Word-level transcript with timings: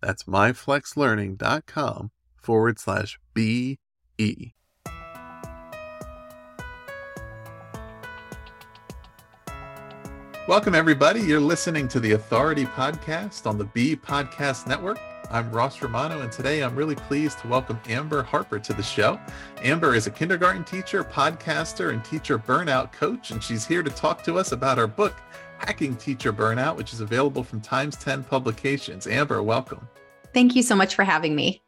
That's 0.00 0.24
myflexlearning.com 0.24 2.10
forward 2.36 2.78
slash 2.78 3.18
BE. 3.34 3.78
Welcome, 10.48 10.76
everybody. 10.76 11.20
You're 11.22 11.40
listening 11.40 11.88
to 11.88 11.98
the 11.98 12.12
Authority 12.12 12.66
Podcast 12.66 13.48
on 13.48 13.58
the 13.58 13.64
Be 13.64 13.96
Podcast 13.96 14.68
Network. 14.68 15.00
I'm 15.28 15.50
Ross 15.50 15.82
Romano, 15.82 16.20
and 16.20 16.30
today 16.30 16.62
I'm 16.62 16.76
really 16.76 16.94
pleased 16.94 17.40
to 17.40 17.48
welcome 17.48 17.80
Amber 17.88 18.22
Harper 18.22 18.60
to 18.60 18.72
the 18.72 18.82
show. 18.82 19.18
Amber 19.62 19.96
is 19.96 20.06
a 20.06 20.10
kindergarten 20.12 20.62
teacher, 20.62 21.02
podcaster, 21.02 21.92
and 21.92 22.04
teacher 22.04 22.38
burnout 22.38 22.92
coach, 22.92 23.32
and 23.32 23.42
she's 23.42 23.66
here 23.66 23.82
to 23.82 23.90
talk 23.90 24.22
to 24.22 24.38
us 24.38 24.52
about 24.52 24.78
her 24.78 24.86
book, 24.86 25.16
Hacking 25.58 25.96
Teacher 25.96 26.32
Burnout, 26.32 26.76
which 26.76 26.92
is 26.92 27.00
available 27.00 27.42
from 27.42 27.60
Times 27.60 27.96
10 27.96 28.24
Publications. 28.24 29.06
Amber, 29.06 29.42
welcome. 29.42 29.88
Thank 30.32 30.54
you 30.54 30.62
so 30.62 30.76
much 30.76 30.94
for 30.94 31.04
having 31.04 31.34
me. 31.34 31.62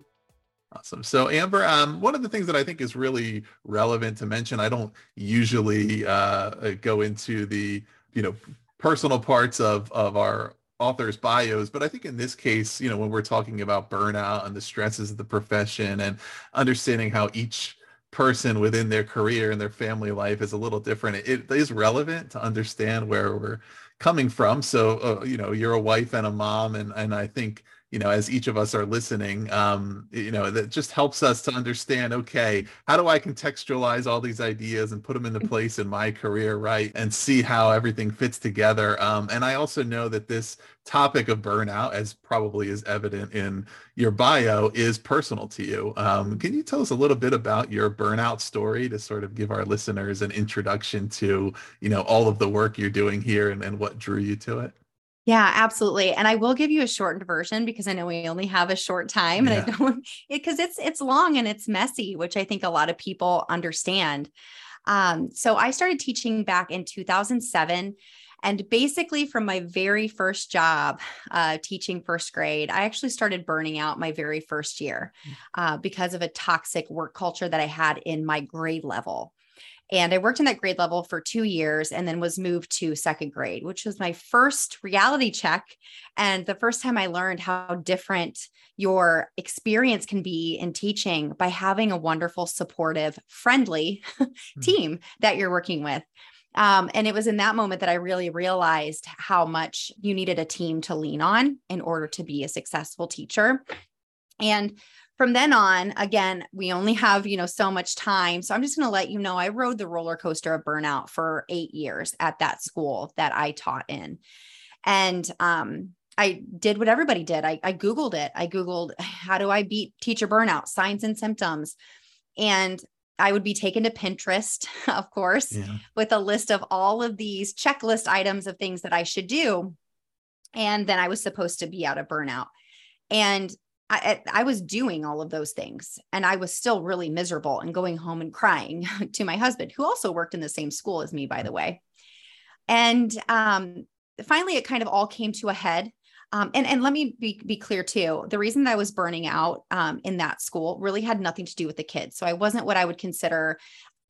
Awesome. 0.72 1.03
So, 1.03 1.30
Amber, 1.30 1.64
um, 1.64 2.00
one 2.00 2.14
of 2.14 2.22
the 2.22 2.28
things 2.28 2.47
that 2.47 2.55
I 2.55 2.62
think 2.62 2.80
is 2.80 2.95
really 2.95 3.42
relevant 3.64 4.19
to 4.19 4.27
mention, 4.27 4.61
I 4.61 4.69
don't 4.69 4.92
usually 5.17 6.06
uh, 6.06 6.75
go 6.83 7.00
into 7.00 7.47
the 7.47 7.83
you 8.12 8.23
know 8.23 8.35
personal 8.77 9.18
parts 9.18 9.61
of 9.61 9.91
of 9.92 10.17
our 10.17 10.55
authors' 10.79 11.17
bios, 11.17 11.70
but 11.70 11.83
I 11.83 11.89
think 11.89 12.05
in 12.05 12.17
this 12.17 12.35
case, 12.35 12.80
you 12.80 12.89
know, 12.89 12.96
when 12.98 13.11
we're 13.11 13.23
talking 13.23 13.62
about 13.62 13.91
burnout 13.91 14.46
and 14.46 14.55
the 14.55 14.61
stresses 14.61 15.11
of 15.11 15.17
the 15.17 15.24
profession 15.24 16.01
and 16.01 16.18
understanding 16.55 17.11
how 17.11 17.30
each 17.33 17.79
person 18.11 18.61
within 18.61 18.89
their 18.89 19.05
career 19.05 19.51
and 19.51 19.61
their 19.61 19.70
family 19.70 20.12
life 20.12 20.41
is 20.41 20.52
a 20.52 20.57
little 20.57 20.80
different, 20.80 21.17
it 21.17 21.51
is 21.51 21.73
relevant 21.73 22.30
to 22.30 22.42
understand 22.42 23.08
where 23.08 23.36
we're 23.36 23.61
coming 23.98 24.29
from. 24.29 24.63
So, 24.63 24.98
uh, 24.98 25.25
you 25.25 25.36
know, 25.36 25.53
you're 25.53 25.73
a 25.73 25.81
wife 25.81 26.14
and 26.14 26.27
a 26.27 26.31
mom, 26.31 26.75
and 26.75 26.92
and 26.97 27.14
I 27.14 27.27
think 27.27 27.64
you 27.90 27.98
know, 27.98 28.10
as 28.10 28.30
each 28.30 28.48
of 28.48 28.58
us 28.58 28.74
are 28.74 28.84
listening, 28.84 29.50
um, 29.50 30.06
you 30.10 30.30
know, 30.30 30.50
that 30.50 30.68
just 30.68 30.92
helps 30.92 31.22
us 31.22 31.40
to 31.42 31.52
understand, 31.52 32.12
okay, 32.12 32.66
how 32.86 32.98
do 32.98 33.08
I 33.08 33.18
contextualize 33.18 34.06
all 34.06 34.20
these 34.20 34.42
ideas 34.42 34.92
and 34.92 35.02
put 35.02 35.14
them 35.14 35.24
into 35.24 35.40
mm. 35.40 35.48
place 35.48 35.78
in 35.78 35.88
my 35.88 36.10
career, 36.10 36.56
right? 36.56 36.92
And 36.94 37.12
see 37.12 37.40
how 37.40 37.70
everything 37.70 38.10
fits 38.10 38.38
together. 38.38 39.00
Um, 39.02 39.28
and 39.32 39.42
I 39.42 39.54
also 39.54 39.82
know 39.82 40.08
that 40.10 40.28
this 40.28 40.58
topic 40.84 41.28
of 41.28 41.40
burnout, 41.40 41.92
as 41.92 42.12
probably 42.12 42.68
is 42.68 42.84
evident 42.84 43.32
in 43.32 43.66
your 43.94 44.10
bio, 44.10 44.70
is 44.74 44.98
personal 44.98 45.48
to 45.48 45.64
you. 45.64 45.94
Um, 45.96 46.38
can 46.38 46.52
you 46.52 46.62
tell 46.62 46.82
us 46.82 46.90
a 46.90 46.94
little 46.94 47.16
bit 47.16 47.32
about 47.32 47.72
your 47.72 47.90
burnout 47.90 48.40
story 48.40 48.88
to 48.90 48.98
sort 48.98 49.24
of 49.24 49.34
give 49.34 49.50
our 49.50 49.64
listeners 49.64 50.20
an 50.20 50.30
introduction 50.32 51.08
to, 51.10 51.55
you 51.80 51.88
know, 51.88 52.02
all 52.02 52.28
of 52.28 52.38
the 52.38 52.48
work 52.48 52.76
you're 52.76 52.90
doing 52.90 53.22
here 53.22 53.50
and, 53.50 53.62
and 53.62 53.78
what 53.78 53.98
drew 53.98 54.18
you 54.18 54.36
to 54.36 54.58
it? 54.58 54.72
Yeah, 55.28 55.52
absolutely. 55.56 56.14
And 56.14 56.27
I 56.27 56.36
will 56.36 56.55
give 56.55 56.70
you 56.70 56.80
a 56.80 56.86
shortened 56.86 57.27
version 57.27 57.66
because 57.66 57.86
I 57.86 57.92
know 57.92 58.06
we 58.06 58.27
only 58.28 58.46
have 58.46 58.70
a 58.70 58.77
short 58.77 59.11
time 59.11 59.46
and 59.46 59.61
I 59.61 59.70
don't 59.70 60.08
because 60.30 60.58
it's 60.58 60.78
it's 60.78 61.02
long 61.02 61.36
and 61.36 61.46
it's 61.46 61.68
messy, 61.68 62.16
which 62.16 62.34
I 62.39 62.44
think 62.44 62.62
a 62.62 62.70
lot 62.70 62.89
of 62.89 62.96
people 62.96 63.44
understand. 63.50 64.30
Um, 64.86 65.28
so 65.30 65.55
I 65.55 65.72
started 65.72 66.00
teaching 66.00 66.44
back 66.44 66.70
in 66.70 66.86
2007. 66.86 67.94
And 68.42 68.70
basically, 68.70 69.27
from 69.27 69.44
my 69.44 69.61
very 69.61 70.08
first 70.08 70.50
job 70.50 70.98
uh, 71.30 71.58
teaching 71.62 72.00
first 72.00 72.33
grade, 72.33 72.70
I 72.70 72.84
actually 72.84 73.11
started 73.11 73.44
burning 73.44 73.78
out 73.78 73.98
my 73.98 74.12
very 74.12 74.40
first 74.40 74.80
year 74.80 75.12
mm. 75.28 75.36
uh, 75.52 75.77
because 75.77 76.14
of 76.14 76.22
a 76.22 76.28
toxic 76.28 76.88
work 76.88 77.12
culture 77.12 77.48
that 77.48 77.61
I 77.61 77.67
had 77.67 77.98
in 78.06 78.24
my 78.24 78.40
grade 78.40 78.84
level. 78.84 79.34
And 79.90 80.12
I 80.12 80.18
worked 80.18 80.38
in 80.38 80.44
that 80.46 80.58
grade 80.58 80.78
level 80.78 81.02
for 81.02 81.20
two 81.20 81.44
years 81.44 81.92
and 81.92 82.06
then 82.06 82.20
was 82.20 82.38
moved 82.38 82.76
to 82.78 82.94
second 82.94 83.32
grade, 83.32 83.64
which 83.64 83.84
was 83.84 83.98
my 83.98 84.12
first 84.12 84.78
reality 84.82 85.30
check. 85.30 85.64
And 86.16 86.44
the 86.44 86.54
first 86.54 86.82
time 86.82 86.98
I 86.98 87.06
learned 87.06 87.40
how 87.40 87.76
different 87.76 88.38
your 88.76 89.30
experience 89.36 90.06
can 90.06 90.22
be 90.22 90.56
in 90.56 90.72
teaching 90.72 91.30
by 91.30 91.48
having 91.48 91.90
a 91.90 91.96
wonderful, 91.96 92.46
supportive, 92.46 93.18
friendly 93.28 94.02
mm-hmm. 94.18 94.60
team 94.60 94.98
that 95.20 95.36
you're 95.36 95.50
working 95.50 95.82
with. 95.82 96.02
Um, 96.55 96.90
and 96.94 97.06
it 97.06 97.14
was 97.14 97.26
in 97.26 97.36
that 97.36 97.55
moment 97.55 97.80
that 97.80 97.88
I 97.88 97.94
really 97.94 98.30
realized 98.30 99.06
how 99.06 99.44
much 99.44 99.92
you 100.00 100.14
needed 100.14 100.38
a 100.38 100.44
team 100.44 100.80
to 100.82 100.94
lean 100.94 101.20
on 101.20 101.58
in 101.68 101.80
order 101.80 102.06
to 102.08 102.24
be 102.24 102.42
a 102.42 102.48
successful 102.48 103.06
teacher. 103.06 103.64
And 104.40 104.78
from 105.16 105.32
then 105.32 105.52
on, 105.52 105.92
again, 105.96 106.44
we 106.52 106.72
only 106.72 106.94
have, 106.94 107.26
you 107.26 107.36
know, 107.36 107.46
so 107.46 107.70
much 107.70 107.96
time. 107.96 108.40
So 108.40 108.54
I'm 108.54 108.62
just 108.62 108.76
going 108.76 108.86
to 108.86 108.92
let 108.92 109.10
you 109.10 109.18
know 109.18 109.36
I 109.36 109.48
rode 109.48 109.76
the 109.76 109.88
roller 109.88 110.16
coaster 110.16 110.54
of 110.54 110.64
burnout 110.64 111.10
for 111.10 111.44
eight 111.48 111.74
years 111.74 112.14
at 112.20 112.38
that 112.38 112.62
school 112.62 113.12
that 113.16 113.34
I 113.34 113.50
taught 113.50 113.84
in. 113.88 114.18
And 114.84 115.28
um, 115.40 115.90
I 116.16 116.42
did 116.58 116.78
what 116.78 116.88
everybody 116.88 117.24
did. 117.24 117.44
I, 117.44 117.58
I 117.64 117.72
Googled 117.72 118.14
it. 118.14 118.30
I 118.34 118.46
Googled, 118.46 118.92
how 119.00 119.38
do 119.38 119.50
I 119.50 119.64
beat 119.64 119.92
teacher 120.00 120.28
burnout, 120.28 120.68
signs 120.68 121.02
and 121.02 121.18
symptoms? 121.18 121.74
And 122.36 122.80
I 123.18 123.32
would 123.32 123.42
be 123.42 123.55
taken 123.55 123.82
to 123.82 123.90
Pinterest, 123.90 124.66
of 124.88 125.10
course, 125.10 125.52
yeah. 125.52 125.78
with 125.96 126.12
a 126.12 126.18
list 126.18 126.52
of 126.52 126.64
all 126.70 127.02
of 127.02 127.16
these 127.16 127.55
checklist 127.55 128.06
items 128.06 128.46
of 128.46 128.56
things 128.56 128.82
that 128.82 128.93
I 128.93 129.02
should 129.02 129.26
do. 129.26 129.75
And 130.55 130.87
then 130.87 131.00
I 131.00 131.08
was 131.08 131.22
supposed 131.22 131.58
to 131.60 131.66
be 131.66 131.84
out 131.84 131.99
of 131.99 132.06
burnout. 132.06 132.46
And 133.10 133.52
I, 133.90 134.22
I 134.31 134.43
was 134.43 134.60
doing 134.60 135.04
all 135.04 135.22
of 135.22 135.31
those 135.31 135.52
things 135.52 135.99
and 136.12 136.26
I 136.26 136.37
was 136.37 136.52
still 136.52 136.82
really 136.82 137.08
miserable 137.08 137.61
and 137.61 137.73
going 137.73 137.96
home 137.96 138.20
and 138.20 138.32
crying 138.32 138.87
to 139.14 139.25
my 139.25 139.37
husband, 139.37 139.73
who 139.73 139.85
also 139.85 140.12
worked 140.12 140.35
in 140.35 140.40
the 140.40 140.49
same 140.49 140.70
school 140.70 141.02
as 141.02 141.12
me, 141.12 141.26
by 141.26 141.43
the 141.43 141.52
way. 141.52 141.81
And 142.67 143.11
um, 143.29 143.87
finally, 144.23 144.56
it 144.56 144.67
kind 144.67 144.82
of 144.82 144.88
all 144.88 145.06
came 145.06 145.32
to 145.32 145.49
a 145.49 145.55
head. 145.55 145.90
Um, 146.31 146.50
and, 146.52 146.67
and 146.67 146.82
let 146.82 146.93
me 146.93 147.17
be, 147.19 147.40
be 147.46 147.56
clear 147.56 147.82
too. 147.82 148.26
The 148.29 148.38
reason 148.38 148.64
that 148.64 148.73
I 148.73 148.76
was 148.76 148.90
burning 148.90 149.26
out 149.26 149.64
um, 149.70 150.00
in 150.05 150.19
that 150.19 150.43
school 150.43 150.79
really 150.79 151.00
had 151.00 151.20
nothing 151.20 151.46
to 151.46 151.55
do 151.55 151.67
with 151.67 151.79
the 151.79 151.84
kids. 151.84 152.19
So 152.19 152.26
I 152.26 152.34
wasn't 152.34 152.67
what 152.67 152.76
I 152.76 152.84
would 152.84 152.99
consider 152.99 153.58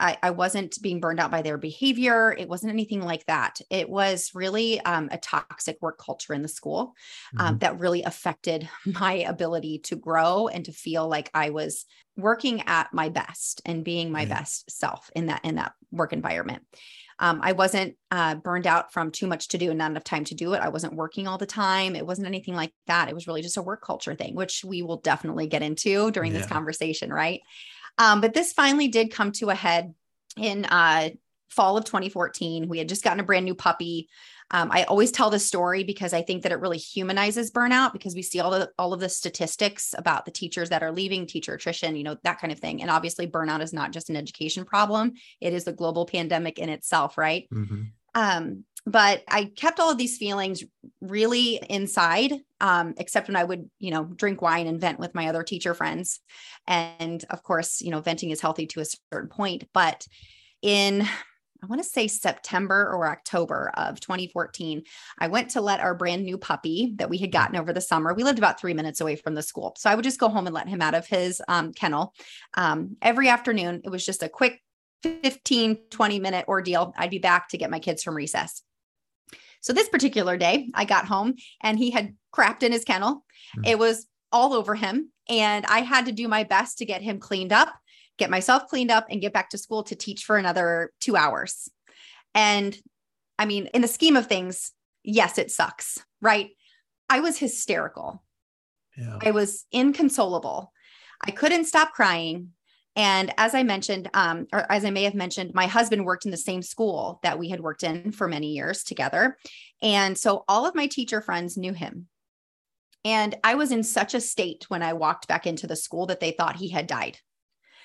I, 0.01 0.17
I, 0.23 0.31
wasn't 0.31 0.81
being 0.81 1.01
burned 1.01 1.21
out 1.21 1.31
by 1.31 1.43
their 1.43 1.59
behavior. 1.59 2.33
It 2.33 2.49
wasn't 2.49 2.73
anything 2.73 3.03
like 3.03 3.27
that. 3.27 3.61
It 3.71 3.89
was 3.89 4.31
really 4.35 4.81
um, 4.81 5.09
a 5.11 5.19
toxic 5.19 5.79
work 5.81 5.99
culture 5.99 6.35
in 6.35 6.43
the 6.43 6.49
school 6.49 6.95
um, 7.39 7.47
mm-hmm. 7.47 7.59
that 7.59 7.81
really 7.81 8.03
affected 8.03 8.69
my 8.87 9.15
ability 9.15 9.81
to 9.85 9.97
grow 9.97 10.49
and 10.49 10.65
to 10.67 10.73
feel 10.73 11.09
like 11.09 11.31
I 11.35 11.51
was 11.51 11.85
working 12.17 12.63
at 12.67 12.93
my 12.93 13.09
best 13.09 13.63
and 13.65 13.85
being 13.85 14.11
my 14.11 14.25
best 14.25 14.71
self 14.71 15.09
in 15.15 15.27
that 15.27 15.45
in 15.45 15.55
that 15.55 15.73
work 15.93 16.13
environment. 16.13 16.63
Um, 17.21 17.41
I 17.43 17.53
wasn't 17.53 17.97
uh, 18.11 18.37
burned 18.37 18.67
out 18.67 18.93
from 18.93 19.11
too 19.11 19.27
much 19.27 19.49
to 19.49 19.59
do 19.59 19.71
and 19.71 19.79
not 19.79 19.91
enough 19.91 20.05
time 20.05 20.25
to 20.25 20.35
do 20.35 20.53
it. 20.53 20.61
I 20.61 20.69
wasn't 20.69 20.95
working 20.95 21.27
all 21.27 21.39
the 21.39 21.47
time. 21.47 21.97
It 21.97 22.07
wasn't 22.07 22.29
anything 22.29 22.55
like 22.55 22.73
that. 22.87 23.09
It 23.09 23.15
was 23.15 23.27
really 23.27 23.43
just 23.43 23.57
a 23.57 23.63
work 23.63 23.83
culture 23.83 24.15
thing, 24.15 24.37
which 24.37 24.65
we 24.65 24.83
will 24.83 24.99
definitely 24.99 25.49
get 25.49 25.63
into 25.63 26.11
during 26.13 26.33
yeah. 26.33 26.39
this 26.39 26.49
conversation, 26.49 27.13
right? 27.13 27.41
Um, 27.99 28.21
but 28.21 28.35
this 28.35 28.53
finally 28.53 28.89
did 28.89 29.13
come 29.13 29.33
to 29.33 29.51
a 29.51 29.55
head 29.55 29.95
in 30.37 30.65
uh, 30.65 31.11
fall 31.49 31.77
of 31.77 31.85
2014. 31.85 32.69
We 32.69 32.79
had 32.79 32.89
just 32.89 33.05
gotten 33.05 33.21
a 33.21 33.25
brand 33.25 33.45
new 33.45 33.55
puppy. 33.55 34.09
Um, 34.51 34.71
I 34.73 34.85
always 34.85 35.11
tell 35.11 35.29
this 35.29 35.45
story 35.45 35.85
because 35.85 36.15
I 36.15 36.23
think 36.23 36.43
that 36.43 36.53
it 36.53 36.61
really 36.61 36.79
humanizes 36.79 37.51
burnout 37.51 37.93
because 37.93 38.15
we 38.15 38.23
see 38.23 38.41
all 38.41 38.51
the 38.51 38.71
all 38.79 38.95
of 38.95 39.01
the 39.01 39.09
statistics 39.09 39.95
about 39.99 40.25
the 40.25 40.31
teachers 40.31 40.71
that 40.71 40.83
are 40.83 40.93
leaving, 40.93 41.27
teacher 41.27 41.55
attrition, 41.55 41.97
you 41.97 42.05
know, 42.05 42.17
that 42.23 42.41
kind 42.41 42.53
of 42.53 42.59
thing. 42.59 42.81
And 42.81 42.91
obviously, 42.91 43.27
burnout 43.27 43.61
is 43.61 43.75
not 43.75 43.93
just 43.93 44.09
an 44.09 44.17
education 44.17 44.65
problem; 44.65 45.13
it 45.41 45.53
is 45.53 45.67
a 45.67 45.73
global 45.73 46.07
pandemic 46.07 46.59
in 46.59 46.71
itself, 46.71 47.19
right? 47.19 47.47
Mm-hmm. 47.53 47.83
Um, 48.15 48.65
but 48.91 49.23
I 49.29 49.45
kept 49.45 49.81
all 49.81 49.91
of 49.91 49.99
these 49.99 50.17
feelings 50.17 50.65
really 51.01 51.61
inside, 51.69 52.33
um, 52.61 52.95
except 52.97 53.29
when 53.29 53.37
I 53.37 53.45
would, 53.45 53.69
you 53.79 53.91
know, 53.91 54.05
drink 54.05 54.41
wine 54.41 54.67
and 54.67 54.81
vent 54.81 54.99
with 54.99 55.15
my 55.15 55.29
other 55.29 55.43
teacher 55.43 55.75
friends. 55.75 56.21
And 56.67 57.25
of 57.31 57.43
course, 57.43 57.81
you 57.83 57.91
know, 57.91 58.01
venting 58.01 58.31
is 58.31 58.41
healthy 58.41 58.67
to 58.69 58.81
a 58.81 58.87
certain 59.13 59.29
point. 59.29 59.69
But 59.75 60.07
in 60.63 61.07
I 61.61 61.67
want 61.67 61.83
to 61.83 61.89
say 61.89 62.07
September 62.07 62.89
or 62.95 63.09
October 63.09 63.73
of 63.75 63.99
2014, 63.99 64.85
I 65.19 65.27
went 65.27 65.51
to 65.51 65.61
let 65.61 65.81
our 65.81 65.93
brand 65.93 66.25
new 66.25 66.39
puppy 66.39 66.95
that 66.99 67.11
we 67.11 67.19
had 67.19 67.33
gotten 67.33 67.57
over 67.57 67.73
the 67.73 67.81
summer. 67.81 68.15
We 68.15 68.23
lived 68.23 68.39
about 68.39 68.61
three 68.61 68.75
minutes 68.75 69.01
away 69.01 69.17
from 69.17 69.35
the 69.35 69.43
school. 69.43 69.75
So 69.77 69.91
I 69.91 69.97
would 69.97 70.05
just 70.05 70.21
go 70.21 70.29
home 70.29 70.47
and 70.47 70.55
let 70.55 70.69
him 70.69 70.81
out 70.81 70.95
of 70.95 71.09
his 71.09 71.43
um, 71.49 71.73
kennel 71.73 72.15
um, 72.55 72.97
every 73.03 73.29
afternoon. 73.29 73.81
It 73.83 73.91
was 73.91 74.07
just 74.07 74.23
a 74.23 74.29
quick 74.29 74.63
15, 75.03 75.79
20 75.91 76.21
minute 76.21 76.47
ordeal. 76.47 76.95
I'd 76.97 77.11
be 77.11 77.19
back 77.19 77.49
to 77.49 77.59
get 77.59 77.71
my 77.71 77.81
kids 77.81 78.05
from 78.05 78.15
recess. 78.15 78.63
So 79.69 79.75
this 79.75 79.91
particular 79.91 80.39
day, 80.39 80.71
I 80.73 80.87
got 80.87 81.05
home 81.05 81.35
and 81.61 81.79
he 81.79 81.91
had 81.91 82.15
crapped 82.35 82.63
in 82.63 82.73
his 82.73 82.85
kennel. 82.85 83.17
Mm-hmm. 83.55 83.67
It 83.67 83.79
was 83.79 84.07
all 84.33 84.55
over 84.55 84.75
him. 84.75 85.13
And 85.29 85.67
I 85.67 85.81
had 85.81 86.07
to 86.07 86.13
do 86.13 86.27
my 86.27 86.45
best 86.45 86.79
to 86.79 86.87
get 86.87 87.03
him 87.03 87.19
cleaned 87.19 87.53
up, 87.53 87.75
get 88.17 88.31
myself 88.31 88.67
cleaned 88.69 88.91
up, 88.91 89.09
and 89.11 89.21
get 89.21 89.35
back 89.35 89.51
to 89.51 89.59
school 89.59 89.83
to 89.83 89.95
teach 89.95 90.25
for 90.25 90.39
another 90.39 90.91
two 91.03 91.17
hours. 91.17 91.69
And 92.35 92.79
I 93.39 93.45
mean, 93.45 93.67
in 93.75 93.83
the 93.83 93.89
scheme 93.89 94.17
of 94.17 94.27
things, 94.27 94.73
yes, 95.05 95.37
it 95.37 95.51
sucks, 95.51 95.99
right? 96.23 96.49
I 97.11 97.21
was 97.21 97.37
hysterical. 97.37 98.25
Yeah. 98.97 99.19
I 99.23 99.33
was 99.33 99.67
inconsolable. 99.71 100.73
I 101.27 101.31
couldn't 101.31 101.67
stop 101.67 101.93
crying. 101.93 102.53
And 102.97 103.33
as 103.39 103.55
I 103.55 103.63
mentioned, 103.63 104.11
um, 104.15 104.47
or 104.53 104.71
as 104.71 104.85
I 104.85 104.91
may 104.91 105.05
have 105.05 105.15
mentioned, 105.15 105.55
my 105.55 105.67
husband 105.67 106.05
worked 106.05 106.25
in 106.25 106.31
the 106.31 106.37
same 106.37 106.63
school 106.63 107.21
that 107.23 107.39
we 107.39 107.49
had 107.49 107.61
worked 107.61 107.85
in 107.85 108.13
for 108.13 108.27
many 108.27 108.49
years 108.49 108.83
together. 108.83 109.39
And 109.81 110.19
so 110.19 110.45
all 110.49 110.67
of 110.67 110.75
my 110.75 110.87
teacher 110.87 111.21
friends 111.21 111.57
knew 111.57 111.73
him. 111.73 112.09
And 113.05 113.37
I 113.45 113.55
was 113.55 113.71
in 113.71 113.85
such 113.85 114.15
a 114.15 114.21
state 114.21 114.67
when 114.69 114.83
I 114.83 114.95
walked 114.95 115.29
back 115.29 115.47
into 115.47 115.67
the 115.67 115.77
school 115.77 116.07
that 116.07 116.19
they 116.19 116.33
thought 116.33 116.57
he 116.57 116.71
had 116.71 116.87
died. 116.89 117.19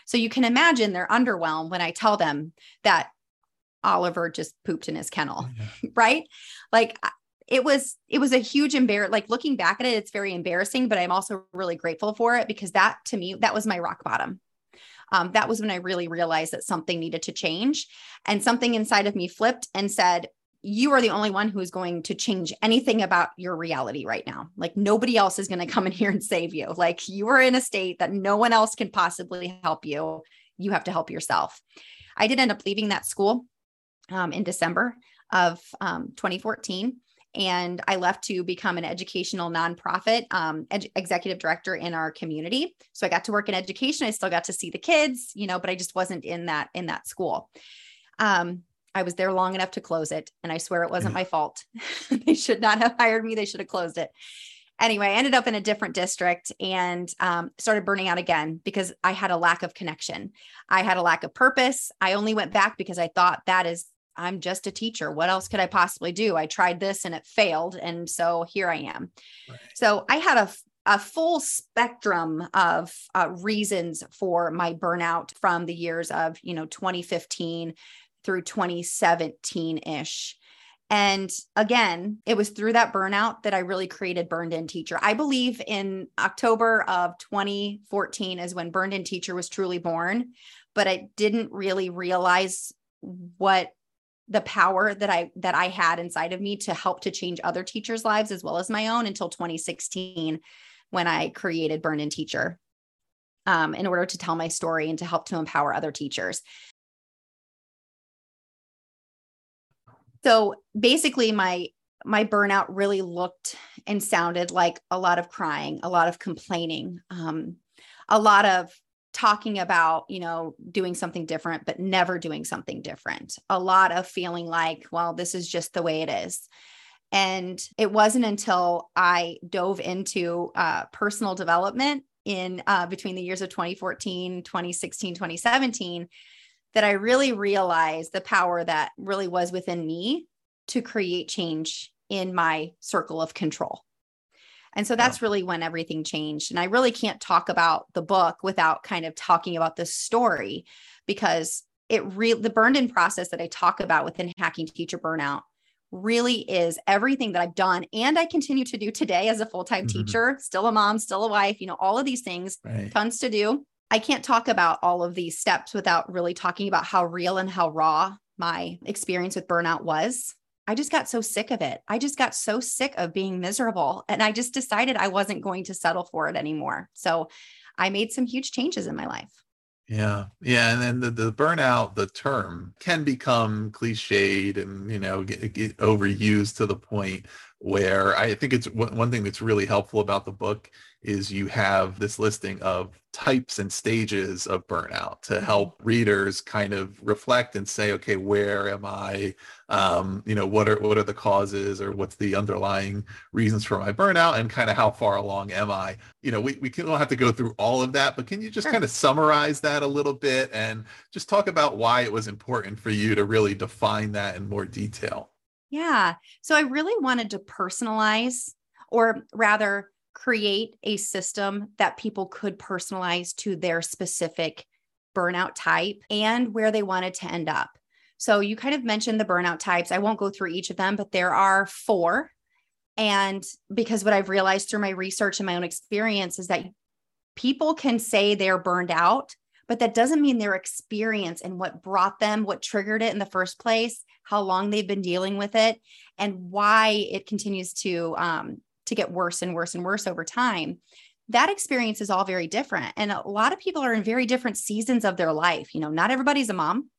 So 0.05 0.17
you 0.17 0.29
can 0.29 0.43
imagine 0.43 0.93
their 0.93 1.07
underwhelm 1.07 1.69
when 1.69 1.81
I 1.81 1.91
tell 1.91 2.17
them 2.17 2.51
that 2.83 3.09
Oliver 3.83 4.29
just 4.29 4.55
pooped 4.65 4.89
in 4.89 4.95
his 4.95 5.09
kennel, 5.09 5.47
yeah. 5.57 5.89
right? 5.95 6.27
Like 6.71 6.97
it 7.47 7.63
was 7.63 7.97
it 8.07 8.19
was 8.19 8.33
a 8.33 8.37
huge 8.37 8.73
embarrass 8.73 9.11
like 9.11 9.29
looking 9.29 9.55
back 9.55 9.79
at 9.79 9.85
it 9.85 9.93
it's 9.93 10.11
very 10.11 10.33
embarrassing 10.33 10.87
but 10.87 10.97
i'm 10.97 11.11
also 11.11 11.43
really 11.51 11.75
grateful 11.75 12.15
for 12.15 12.37
it 12.37 12.47
because 12.47 12.71
that 12.71 12.97
to 13.05 13.17
me 13.17 13.35
that 13.35 13.53
was 13.53 13.67
my 13.67 13.79
rock 13.79 14.03
bottom 14.03 14.39
um, 15.13 15.31
that 15.33 15.47
was 15.47 15.61
when 15.61 15.71
I 15.71 15.75
really 15.75 16.07
realized 16.09 16.51
that 16.51 16.63
something 16.63 16.99
needed 16.99 17.21
to 17.23 17.31
change. 17.31 17.87
And 18.25 18.43
something 18.43 18.73
inside 18.73 19.07
of 19.07 19.15
me 19.15 19.27
flipped 19.27 19.67
and 19.73 19.89
said, 19.89 20.27
you 20.63 20.91
are 20.91 21.01
the 21.01 21.11
only 21.11 21.29
one 21.29 21.49
who 21.49 21.59
is 21.59 21.71
going 21.71 22.01
to 22.03 22.15
change 22.15 22.51
anything 22.61 23.01
about 23.01 23.29
your 23.37 23.55
reality 23.55 24.05
right 24.05 24.25
now. 24.25 24.49
Like 24.57 24.75
nobody 24.75 25.15
else 25.15 25.37
is 25.37 25.47
going 25.47 25.59
to 25.65 25.71
come 25.71 25.85
in 25.85 25.93
here 25.93 26.09
and 26.09 26.23
save 26.23 26.53
you. 26.55 26.73
Like 26.75 27.07
you 27.07 27.27
are 27.27 27.39
in 27.39 27.55
a 27.55 27.61
state 27.61 27.99
that 27.99 28.11
no 28.11 28.37
one 28.37 28.53
else 28.53 28.73
can 28.73 28.89
possibly 28.89 29.59
help 29.63 29.85
you. 29.85 30.23
You 30.57 30.71
have 30.71 30.85
to 30.85 30.91
help 30.91 31.11
yourself. 31.11 31.61
I 32.17 32.27
did 32.27 32.39
end 32.39 32.51
up 32.51 32.65
leaving 32.65 32.89
that 32.89 33.05
school 33.05 33.45
um, 34.11 34.33
in 34.33 34.43
December 34.43 34.95
of 35.31 35.59
um, 35.79 36.13
2014 36.15 36.97
and 37.35 37.81
I 37.87 37.95
left 37.95 38.23
to 38.25 38.43
become 38.43 38.77
an 38.77 38.85
educational 38.85 39.49
nonprofit 39.49 40.25
um, 40.31 40.67
ed- 40.69 40.89
executive 40.95 41.39
director 41.39 41.75
in 41.75 41.93
our 41.93 42.11
community. 42.11 42.75
So 42.93 43.07
I 43.07 43.09
got 43.09 43.25
to 43.25 43.31
work 43.31 43.49
in 43.49 43.55
education. 43.55 44.07
I 44.07 44.11
still 44.11 44.29
got 44.29 44.45
to 44.45 44.53
see 44.53 44.69
the 44.69 44.77
kids, 44.77 45.31
you 45.33 45.47
know, 45.47 45.59
but 45.59 45.69
I 45.69 45.75
just 45.75 45.95
wasn't 45.95 46.25
in 46.25 46.47
that 46.47 46.69
in 46.73 46.87
that 46.87 47.07
school. 47.07 47.49
Um, 48.19 48.63
I 48.95 49.03
was 49.03 49.15
there 49.15 49.33
long 49.33 49.55
enough 49.55 49.71
to 49.71 49.81
close 49.81 50.11
it, 50.11 50.29
and 50.43 50.51
I 50.51 50.59
swear 50.59 50.83
it 50.83 50.91
wasn't 50.91 51.15
my 51.15 51.23
fault. 51.23 51.63
they 52.11 52.35
should 52.35 52.61
not 52.61 52.77
have 52.77 52.95
hired 52.99 53.25
me. 53.25 53.33
They 53.33 53.45
should 53.45 53.59
have 53.59 53.69
closed 53.69 53.97
it. 53.97 54.11
Anyway, 54.79 55.07
I 55.07 55.13
ended 55.13 55.33
up 55.33 55.47
in 55.47 55.55
a 55.55 55.61
different 55.61 55.95
district 55.95 56.51
and 56.59 57.09
um, 57.19 57.51
started 57.57 57.85
burning 57.85 58.07
out 58.07 58.17
again 58.17 58.59
because 58.63 58.91
I 59.03 59.11
had 59.11 59.31
a 59.31 59.37
lack 59.37 59.63
of 59.63 59.73
connection. 59.73 60.31
I 60.67 60.83
had 60.83 60.97
a 60.97 61.01
lack 61.01 61.23
of 61.23 61.33
purpose. 61.33 61.91
I 62.01 62.13
only 62.13 62.33
went 62.33 62.53
back 62.53 62.77
because 62.77 62.97
I 62.97 63.07
thought 63.07 63.43
that 63.45 63.65
is 63.65 63.85
I'm 64.15 64.39
just 64.39 64.67
a 64.67 64.71
teacher. 64.71 65.11
What 65.11 65.29
else 65.29 65.47
could 65.47 65.59
I 65.59 65.67
possibly 65.67 66.11
do? 66.11 66.35
I 66.35 66.45
tried 66.45 66.79
this 66.79 67.05
and 67.05 67.15
it 67.15 67.25
failed. 67.25 67.75
And 67.75 68.09
so 68.09 68.45
here 68.47 68.69
I 68.69 68.77
am. 68.77 69.11
Right. 69.49 69.59
So 69.75 70.05
I 70.09 70.17
had 70.17 70.37
a, 70.37 70.49
a 70.85 70.99
full 70.99 71.39
spectrum 71.39 72.47
of 72.53 72.93
uh, 73.15 73.29
reasons 73.29 74.03
for 74.11 74.51
my 74.51 74.73
burnout 74.73 75.31
from 75.39 75.65
the 75.65 75.75
years 75.75 76.11
of, 76.11 76.37
you 76.41 76.53
know, 76.53 76.65
2015 76.65 77.73
through 78.23 78.41
2017 78.41 79.77
ish. 79.79 80.37
And 80.89 81.31
again, 81.55 82.19
it 82.25 82.37
was 82.37 82.49
through 82.49 82.73
that 82.73 82.93
burnout 82.93 83.43
that 83.43 83.53
I 83.53 83.59
really 83.59 83.87
created 83.87 84.29
Burned 84.29 84.53
In 84.53 84.67
Teacher. 84.67 84.99
I 85.01 85.15
believe 85.15 85.61
in 85.65 86.07
October 86.19 86.83
of 86.83 87.17
2014 87.17 88.37
is 88.37 88.53
when 88.53 88.69
Burned 88.69 88.93
In 88.93 89.03
Teacher 89.03 89.33
was 89.33 89.49
truly 89.49 89.79
born, 89.79 90.33
but 90.75 90.87
I 90.87 91.07
didn't 91.15 91.51
really 91.51 91.89
realize 91.89 92.73
what 93.01 93.69
the 94.29 94.41
power 94.41 94.93
that 94.93 95.09
I 95.09 95.31
that 95.37 95.55
I 95.55 95.67
had 95.67 95.99
inside 95.99 96.33
of 96.33 96.41
me 96.41 96.57
to 96.57 96.73
help 96.73 97.01
to 97.01 97.11
change 97.11 97.39
other 97.43 97.63
teachers' 97.63 98.05
lives 98.05 98.31
as 98.31 98.43
well 98.43 98.57
as 98.57 98.69
my 98.69 98.87
own 98.87 99.05
until 99.05 99.29
2016 99.29 100.39
when 100.91 101.07
I 101.07 101.29
created 101.29 101.81
Burned 101.81 102.01
In 102.01 102.09
Teacher 102.09 102.59
um, 103.45 103.73
in 103.75 103.87
order 103.87 104.05
to 104.05 104.17
tell 104.17 104.35
my 104.35 104.47
story 104.47 104.89
and 104.89 104.99
to 104.99 105.05
help 105.05 105.27
to 105.27 105.37
empower 105.37 105.73
other 105.73 105.91
teachers. 105.91 106.41
So 110.23 110.55
basically 110.77 111.31
my 111.31 111.67
my 112.05 112.25
burnout 112.25 112.65
really 112.69 113.01
looked 113.01 113.55
and 113.87 114.03
sounded 114.03 114.51
like 114.51 114.79
a 114.91 114.99
lot 114.99 115.19
of 115.19 115.29
crying, 115.29 115.79
a 115.83 115.89
lot 115.89 116.09
of 116.09 116.19
complaining, 116.19 116.99
um, 117.09 117.55
a 118.09 118.19
lot 118.19 118.45
of 118.45 118.69
talking 119.13 119.59
about, 119.59 120.05
you 120.09 120.19
know, 120.19 120.55
doing 120.71 120.95
something 120.95 121.25
different, 121.25 121.65
but 121.65 121.79
never 121.79 122.17
doing 122.17 122.43
something 122.43 122.81
different. 122.81 123.37
A 123.49 123.59
lot 123.59 123.91
of 123.91 124.07
feeling 124.07 124.47
like, 124.47 124.87
well, 124.91 125.13
this 125.13 125.35
is 125.35 125.47
just 125.47 125.73
the 125.73 125.83
way 125.83 126.01
it 126.01 126.09
is. 126.09 126.47
And 127.11 127.61
it 127.77 127.91
wasn't 127.91 128.25
until 128.25 128.89
I 128.95 129.37
dove 129.47 129.79
into 129.79 130.51
uh, 130.55 130.85
personal 130.91 131.35
development 131.35 132.03
in 132.25 132.63
uh, 132.65 132.87
between 132.87 133.15
the 133.15 133.21
years 133.21 133.41
of 133.41 133.49
2014, 133.49 134.41
2016, 134.43 135.13
2017 135.13 136.09
that 136.73 136.83
I 136.83 136.91
really 136.91 137.31
realized 137.31 138.13
the 138.13 138.21
power 138.21 138.63
that 138.63 138.91
really 138.97 139.27
was 139.27 139.51
within 139.51 139.85
me 139.85 140.27
to 140.69 140.81
create 140.81 141.29
change 141.29 141.91
in 142.09 142.33
my 142.33 142.71
circle 142.79 143.21
of 143.21 143.33
control. 143.33 143.83
And 144.75 144.87
so 144.87 144.95
that's 144.95 145.21
yeah. 145.21 145.25
really 145.25 145.43
when 145.43 145.63
everything 145.63 146.03
changed. 146.03 146.51
And 146.51 146.59
I 146.59 146.65
really 146.65 146.91
can't 146.91 147.21
talk 147.21 147.49
about 147.49 147.85
the 147.93 148.01
book 148.01 148.37
without 148.43 148.83
kind 148.83 149.05
of 149.05 149.15
talking 149.15 149.55
about 149.55 149.75
the 149.75 149.85
story 149.85 150.65
because 151.07 151.63
it 151.89 152.03
really, 152.05 152.41
the 152.41 152.49
burned 152.49 152.77
in 152.77 152.89
process 152.89 153.29
that 153.29 153.41
I 153.41 153.47
talk 153.47 153.79
about 153.79 154.05
within 154.05 154.31
hacking 154.37 154.67
teacher 154.67 154.97
burnout 154.97 155.41
really 155.91 156.39
is 156.49 156.79
everything 156.87 157.33
that 157.33 157.41
I've 157.41 157.55
done 157.55 157.85
and 157.93 158.17
I 158.17 158.25
continue 158.25 158.65
to 158.65 158.77
do 158.77 158.89
today 158.89 159.29
as 159.29 159.39
a 159.39 159.45
full 159.45 159.63
time 159.63 159.85
mm-hmm. 159.85 159.99
teacher, 159.99 160.37
still 160.39 160.65
a 160.65 160.71
mom, 160.71 160.97
still 160.97 161.23
a 161.23 161.29
wife, 161.29 161.61
you 161.61 161.67
know, 161.67 161.77
all 161.79 161.99
of 161.99 162.05
these 162.05 162.21
things, 162.21 162.57
right. 162.65 162.91
tons 162.91 163.19
to 163.19 163.29
do. 163.29 163.65
I 163.91 163.99
can't 163.99 164.23
talk 164.23 164.47
about 164.47 164.79
all 164.81 165.03
of 165.03 165.13
these 165.13 165.37
steps 165.37 165.73
without 165.73 166.11
really 166.11 166.33
talking 166.33 166.67
about 166.67 166.83
how 166.83 167.05
real 167.05 167.37
and 167.37 167.49
how 167.49 167.69
raw 167.69 168.15
my 168.37 168.79
experience 168.85 169.35
with 169.35 169.47
burnout 169.47 169.83
was. 169.83 170.33
I 170.67 170.75
just 170.75 170.91
got 170.91 171.09
so 171.09 171.21
sick 171.21 171.51
of 171.51 171.61
it. 171.61 171.81
I 171.87 171.97
just 171.97 172.17
got 172.17 172.33
so 172.33 172.59
sick 172.59 172.93
of 172.97 173.13
being 173.13 173.39
miserable. 173.39 174.05
And 174.07 174.23
I 174.23 174.31
just 174.31 174.53
decided 174.53 174.95
I 174.95 175.09
wasn't 175.09 175.41
going 175.41 175.65
to 175.65 175.73
settle 175.73 176.05
for 176.05 176.29
it 176.29 176.35
anymore. 176.35 176.89
So 176.93 177.29
I 177.77 177.89
made 177.89 178.11
some 178.11 178.25
huge 178.25 178.51
changes 178.51 178.87
in 178.87 178.95
my 178.95 179.05
life. 179.05 179.31
Yeah. 179.89 180.27
Yeah. 180.41 180.71
And 180.71 180.81
then 180.81 180.99
the, 181.01 181.11
the 181.11 181.33
burnout, 181.33 181.95
the 181.95 182.07
term 182.07 182.73
can 182.79 183.03
become 183.03 183.71
cliched 183.71 184.57
and, 184.57 184.89
you 184.89 184.99
know, 184.99 185.23
get, 185.23 185.53
get 185.53 185.77
overused 185.77 186.55
to 186.57 186.65
the 186.65 186.75
point 186.75 187.25
where 187.63 188.13
I 188.17 188.35
think 188.35 188.51
it's 188.51 188.65
one 188.71 189.09
thing 189.09 189.23
that's 189.23 189.41
really 189.41 189.65
helpful 189.65 190.01
about 190.01 190.25
the 190.25 190.33
book 190.33 190.69
is 191.01 191.31
you 191.31 191.47
have 191.47 191.97
this 191.97 192.19
listing 192.19 192.61
of 192.61 192.99
types 193.13 193.57
and 193.57 193.71
stages 193.71 194.47
of 194.47 194.67
burnout 194.67 195.21
to 195.21 195.35
mm-hmm. 195.35 195.45
help 195.45 195.79
readers 195.81 196.41
kind 196.41 196.73
of 196.73 197.01
reflect 197.01 197.55
and 197.55 197.65
say 197.65 197.93
okay 197.93 198.17
where 198.17 198.67
am 198.67 198.83
i? 198.83 199.33
Um, 199.69 200.23
you 200.25 200.35
know 200.35 200.45
what 200.45 200.67
are 200.67 200.77
what 200.81 200.97
are 200.97 201.03
the 201.03 201.13
causes 201.13 201.79
or 201.79 201.93
what's 201.93 202.15
the 202.17 202.35
underlying 202.35 203.05
reasons 203.31 203.63
for 203.63 203.79
my 203.79 203.93
burnout 203.93 204.39
and 204.39 204.49
kind 204.49 204.69
of 204.69 204.75
how 204.75 204.91
far 204.91 205.15
along 205.15 205.53
am 205.53 205.71
i? 205.71 205.95
You 206.21 206.31
know 206.31 206.41
we, 206.41 206.57
we 206.59 206.67
don't 206.67 206.99
have 206.99 207.07
to 207.07 207.15
go 207.15 207.31
through 207.31 207.55
all 207.57 207.81
of 207.81 207.93
that 207.93 208.17
but 208.17 208.27
can 208.27 208.41
you 208.41 208.49
just 208.51 208.67
kind 208.67 208.83
of 208.83 208.89
summarize 208.89 209.61
that 209.61 209.83
a 209.83 209.87
little 209.87 210.13
bit 210.13 210.49
and 210.51 210.83
just 211.11 211.29
talk 211.29 211.47
about 211.47 211.77
why 211.77 212.01
it 212.01 212.11
was 212.11 212.27
important 212.27 212.77
for 212.77 212.89
you 212.89 213.15
to 213.15 213.23
really 213.23 213.55
define 213.55 214.11
that 214.11 214.35
in 214.35 214.49
more 214.49 214.65
detail 214.65 215.29
yeah 215.73 216.15
so 216.41 216.55
i 216.55 216.61
really 216.61 216.93
wanted 217.01 217.29
to 217.31 217.39
personalize 217.39 218.51
or 218.89 219.23
rather 219.33 219.89
create 220.13 220.75
a 220.83 220.97
system 220.97 221.69
that 221.77 221.97
people 221.97 222.27
could 222.27 222.57
personalize 222.59 223.35
to 223.35 223.55
their 223.55 223.81
specific 223.81 224.65
burnout 225.15 225.51
type 225.55 225.97
and 226.09 226.53
where 226.53 226.71
they 226.71 226.83
wanted 226.83 227.13
to 227.15 227.31
end 227.31 227.49
up. 227.49 227.69
So 228.17 228.39
you 228.39 228.55
kind 228.55 228.75
of 228.75 228.83
mentioned 228.83 229.19
the 229.19 229.25
burnout 229.25 229.59
types. 229.59 229.91
I 229.91 229.97
won't 229.97 230.19
go 230.19 230.29
through 230.29 230.49
each 230.49 230.69
of 230.69 230.77
them, 230.77 230.95
but 230.95 231.11
there 231.11 231.33
are 231.33 231.65
four. 231.65 232.31
And 232.95 233.43
because 233.73 234.03
what 234.03 234.13
I've 234.13 234.29
realized 234.29 234.69
through 234.69 234.79
my 234.79 234.91
research 234.91 235.39
and 235.39 235.47
my 235.47 235.55
own 235.55 235.63
experience 235.63 236.39
is 236.39 236.47
that 236.47 236.65
people 237.35 237.73
can 237.73 237.99
say 237.99 238.35
they're 238.35 238.59
burned 238.59 238.91
out, 238.91 239.35
but 239.67 239.79
that 239.79 239.95
doesn't 239.95 240.21
mean 240.21 240.37
their 240.37 240.53
experience 240.53 241.41
and 241.41 241.59
what 241.59 241.81
brought 241.81 242.19
them, 242.19 242.43
what 242.43 242.61
triggered 242.61 243.01
it 243.01 243.11
in 243.11 243.19
the 243.19 243.25
first 243.25 243.59
place, 243.59 244.05
how 244.23 244.41
long 244.41 244.69
they've 244.69 244.87
been 244.87 245.01
dealing 245.01 245.37
with 245.37 245.55
it, 245.55 245.79
and 246.17 246.51
why 246.51 247.07
it 247.11 247.27
continues 247.27 247.73
to 247.73 248.15
um, 248.17 248.61
to 248.85 248.95
get 248.95 249.11
worse 249.11 249.41
and 249.41 249.53
worse 249.53 249.75
and 249.75 249.83
worse 249.83 250.07
over 250.07 250.23
time 250.23 250.79
that 251.29 251.49
experience 251.49 252.01
is 252.01 252.09
all 252.09 252.25
very 252.25 252.47
different. 252.47 252.93
And 252.97 253.11
a 253.11 253.27
lot 253.27 253.53
of 253.53 253.59
people 253.59 253.81
are 253.81 253.93
in 253.93 254.03
very 254.03 254.25
different 254.25 254.57
seasons 254.57 255.05
of 255.05 255.17
their 255.17 255.33
life. 255.33 255.73
You 255.73 255.81
know 255.81 255.89
not 255.89 256.11
everybody's 256.11 256.49
a 256.49 256.53
mom. 256.53 256.89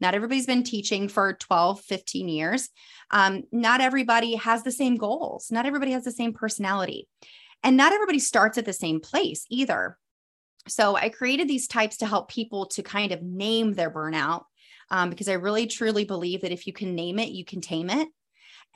Not 0.00 0.14
everybody's 0.14 0.46
been 0.46 0.64
teaching 0.64 1.08
for 1.08 1.34
12 1.34 1.80
15 1.80 2.28
years. 2.28 2.68
Um, 3.10 3.44
not 3.52 3.80
everybody 3.80 4.34
has 4.34 4.62
the 4.62 4.72
same 4.72 4.96
goals. 4.96 5.48
Not 5.50 5.66
everybody 5.66 5.92
has 5.92 6.04
the 6.04 6.10
same 6.10 6.32
personality. 6.32 7.08
And 7.62 7.76
not 7.76 7.92
everybody 7.92 8.18
starts 8.18 8.58
at 8.58 8.66
the 8.66 8.72
same 8.72 9.00
place 9.00 9.46
either. 9.48 9.96
So 10.66 10.96
i 10.96 11.10
created 11.10 11.46
these 11.46 11.68
types 11.68 11.98
to 11.98 12.06
help 12.06 12.30
people 12.30 12.66
to 12.66 12.82
kind 12.82 13.12
of 13.12 13.22
name 13.22 13.74
their 13.74 13.90
burnout 13.90 14.44
um, 14.90 15.10
because 15.10 15.28
i 15.28 15.34
really 15.34 15.66
truly 15.66 16.04
believe 16.04 16.42
that 16.42 16.52
if 16.52 16.66
you 16.66 16.72
can 16.72 16.94
name 16.94 17.18
it 17.18 17.28
you 17.30 17.44
can 17.44 17.60
tame 17.60 17.90
it. 17.90 18.08